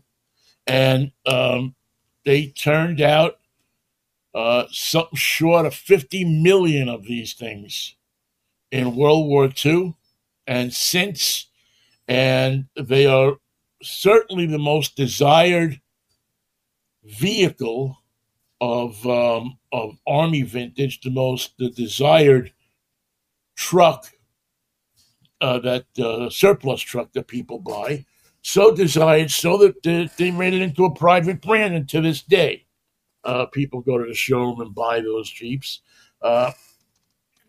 And 0.66 1.12
um, 1.26 1.74
they 2.24 2.46
turned 2.48 3.00
out 3.00 3.38
uh, 4.34 4.64
something 4.70 5.16
short 5.16 5.66
of 5.66 5.74
50 5.74 6.24
million 6.24 6.88
of 6.88 7.04
these 7.04 7.34
things 7.34 7.96
in 8.70 8.96
World 8.96 9.28
War 9.28 9.50
II 9.64 9.94
and 10.46 10.72
since, 10.72 11.46
and 12.08 12.66
they 12.76 13.06
are 13.06 13.34
certainly 13.82 14.46
the 14.46 14.58
most 14.58 14.96
desired 14.96 15.80
vehicle 17.04 17.98
of 18.60 19.04
um, 19.06 19.58
of 19.72 19.98
Army 20.06 20.42
vintage, 20.42 21.00
the 21.00 21.10
most 21.10 21.56
the 21.58 21.70
desired 21.70 22.52
truck 23.56 24.10
uh, 25.40 25.58
that 25.60 25.86
uh, 25.98 26.30
surplus 26.30 26.80
truck 26.80 27.12
that 27.12 27.26
people 27.26 27.58
buy. 27.58 28.04
So 28.44 28.74
desired, 28.74 29.30
so 29.30 29.56
that 29.58 29.82
they, 29.84 30.10
they 30.16 30.30
made 30.32 30.52
it 30.54 30.62
into 30.62 30.84
a 30.84 30.94
private 30.94 31.40
brand, 31.40 31.74
and 31.74 31.88
to 31.90 32.00
this 32.00 32.22
day, 32.22 32.66
uh, 33.24 33.46
people 33.46 33.80
go 33.80 33.98
to 33.98 34.06
the 34.06 34.14
showroom 34.14 34.60
and 34.60 34.74
buy 34.74 35.00
those 35.00 35.30
Jeeps. 35.30 35.80
Uh, 36.20 36.52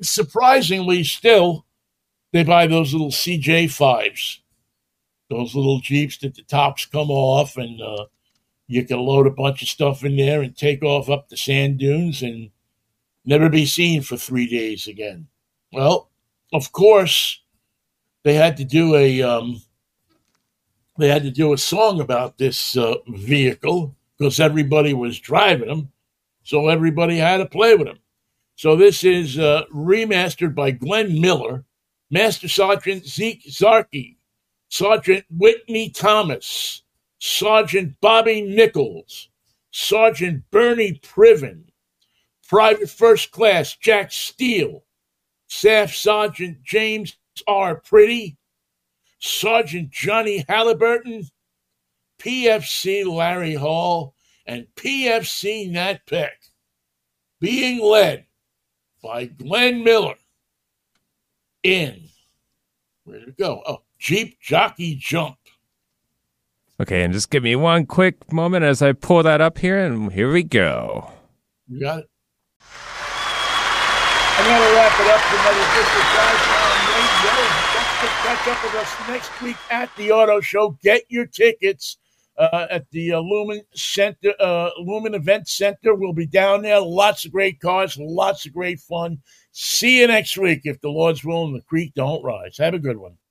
surprisingly, 0.02 1.04
still, 1.04 1.66
they 2.32 2.44
buy 2.44 2.68
those 2.68 2.94
little 2.94 3.12
CJ5s, 3.12 4.40
those 5.30 5.56
little 5.56 5.80
Jeeps 5.80 6.18
that 6.20 6.36
the 6.36 6.44
tops 6.44 6.86
come 6.86 7.10
off 7.10 7.58
and 7.58 7.82
uh, 7.82 8.06
you 8.68 8.86
can 8.86 9.00
load 9.00 9.28
a 9.28 9.32
bunch 9.32 9.62
of 9.62 9.68
stuff 9.68 10.04
in 10.04 10.16
there 10.16 10.42
and 10.42 10.56
take 10.56 10.84
off 10.84 11.10
up 11.10 11.30
the 11.30 11.38
sand 11.38 11.78
dunes 11.80 12.22
and 12.22 12.50
never 13.26 13.50
be 13.50 13.66
seen 13.66 14.02
for 14.02 14.18
three 14.18 14.48
days 14.48 14.88
again. 14.88 15.28
Well, 15.72 16.10
of 16.52 16.72
course, 16.72 17.42
they 18.24 18.36
had 18.36 18.58
to 18.58 18.64
do 18.64 18.96
a 18.96 19.22
um, 19.22 19.62
they 20.98 21.08
had 21.08 21.24
to 21.24 21.32
do 21.32 21.54
a 21.54 21.58
song 21.58 22.00
about 22.00 22.38
this 22.38 22.78
uh, 22.78 22.96
vehicle 23.08 23.96
because 24.24 24.40
everybody 24.40 24.94
was 24.94 25.20
driving 25.20 25.68
them, 25.68 25.92
so 26.44 26.70
everybody 26.70 27.18
had 27.18 27.38
to 27.38 27.46
play 27.46 27.76
with 27.76 27.88
them. 27.88 28.00
So 28.56 28.78
this 28.78 29.04
is 29.04 29.38
uh, 29.38 29.64
remastered 29.74 30.56
by 30.56 30.72
Glenn 30.72 31.20
Miller, 31.20 31.66
Master 32.10 32.48
Sergeant 32.48 33.06
Zeke 33.06 33.44
Zarchy, 33.50 34.16
Sergeant 34.70 35.26
Whitney 35.30 35.90
Thomas, 35.90 36.84
Sergeant 37.20 38.00
Bobby 38.00 38.42
Nichols, 38.42 39.28
Sergeant 39.72 40.50
Bernie 40.52 41.02
Privin, 41.04 41.66
Private 42.48 42.90
First 42.90 43.32
Class 43.32 43.76
Jack 43.76 44.14
Steele, 44.14 44.86
Staff 45.48 45.94
Sergeant 45.94 46.64
James 46.64 47.18
R. 47.46 47.82
Priddy, 47.82 48.38
Sergeant 49.20 49.92
Johnny 49.92 50.46
Halliburton, 50.48 51.26
PFC 52.20 53.06
Larry 53.06 53.56
Hall, 53.56 54.13
and 54.46 54.68
PFC 54.76 55.70
Nat 55.72 56.06
Peck, 56.06 56.40
being 57.40 57.82
led 57.82 58.26
by 59.02 59.26
Glenn 59.26 59.84
Miller 59.84 60.16
in, 61.64 62.10
where 63.04 63.20
did 63.20 63.30
it 63.30 63.38
go? 63.38 63.62
Oh, 63.66 63.82
Jeep 64.00 64.40
Jockey 64.42 64.96
Jump. 64.96 65.38
Okay, 66.80 67.04
and 67.04 67.14
just 67.14 67.30
give 67.30 67.44
me 67.44 67.56
one 67.56 67.86
quick 67.86 68.34
moment 68.34 68.66
as 68.66 68.82
I 68.82 68.94
pull 68.94 69.24
that 69.24 69.42
up 69.42 69.60
here, 69.60 69.78
and 69.78 70.12
here 70.12 70.32
we 70.32 70.44
go. 70.44 71.12
You 71.68 71.80
got 71.80 72.00
it? 72.00 72.10
I'm 74.36 74.46
going 74.46 74.60
to 74.60 74.76
wrap 74.76 75.00
it 75.00 75.08
up 75.08 75.22
for 75.22 75.36
another 75.38 75.68
District 75.78 76.12
on 76.20 76.74
Radio. 76.92 77.32
Don't 78.02 78.18
catch 78.26 78.48
up 78.48 78.60
with 78.64 78.76
us 78.76 78.92
next 79.08 79.42
week 79.42 79.58
at 79.72 79.96
the 79.96 80.12
Auto 80.12 80.42
Show. 80.42 80.78
Get 80.82 81.04
your 81.08 81.26
tickets 81.28 81.98
uh, 82.38 82.68
at 82.70 82.90
the 82.92 83.14
uh, 83.14 83.20
Lumen 83.20 83.62
Center, 83.74 84.34
uh, 84.40 84.70
Lumen 84.80 85.14
Event 85.14 85.48
Center. 85.48 85.94
We'll 85.94 86.14
be 86.14 86.26
down 86.26 86.62
there. 86.64 86.80
Lots 86.80 87.26
of 87.26 87.32
great 87.32 87.60
cars, 87.60 87.98
lots 88.00 88.46
of 88.46 88.54
great 88.54 88.80
fun. 88.80 89.20
See 89.52 90.00
you 90.02 90.08
next 90.08 90.38
week 90.38 90.62
if 90.64 90.82
the 90.82 90.90
Lord's 90.90 91.24
willing. 91.24 91.54
The 91.54 91.62
creek 91.62 91.94
don't 91.96 92.24
rise. 92.24 92.58
Have 92.58 92.74
a 92.74 92.80
good 92.80 92.98
one. 92.98 93.18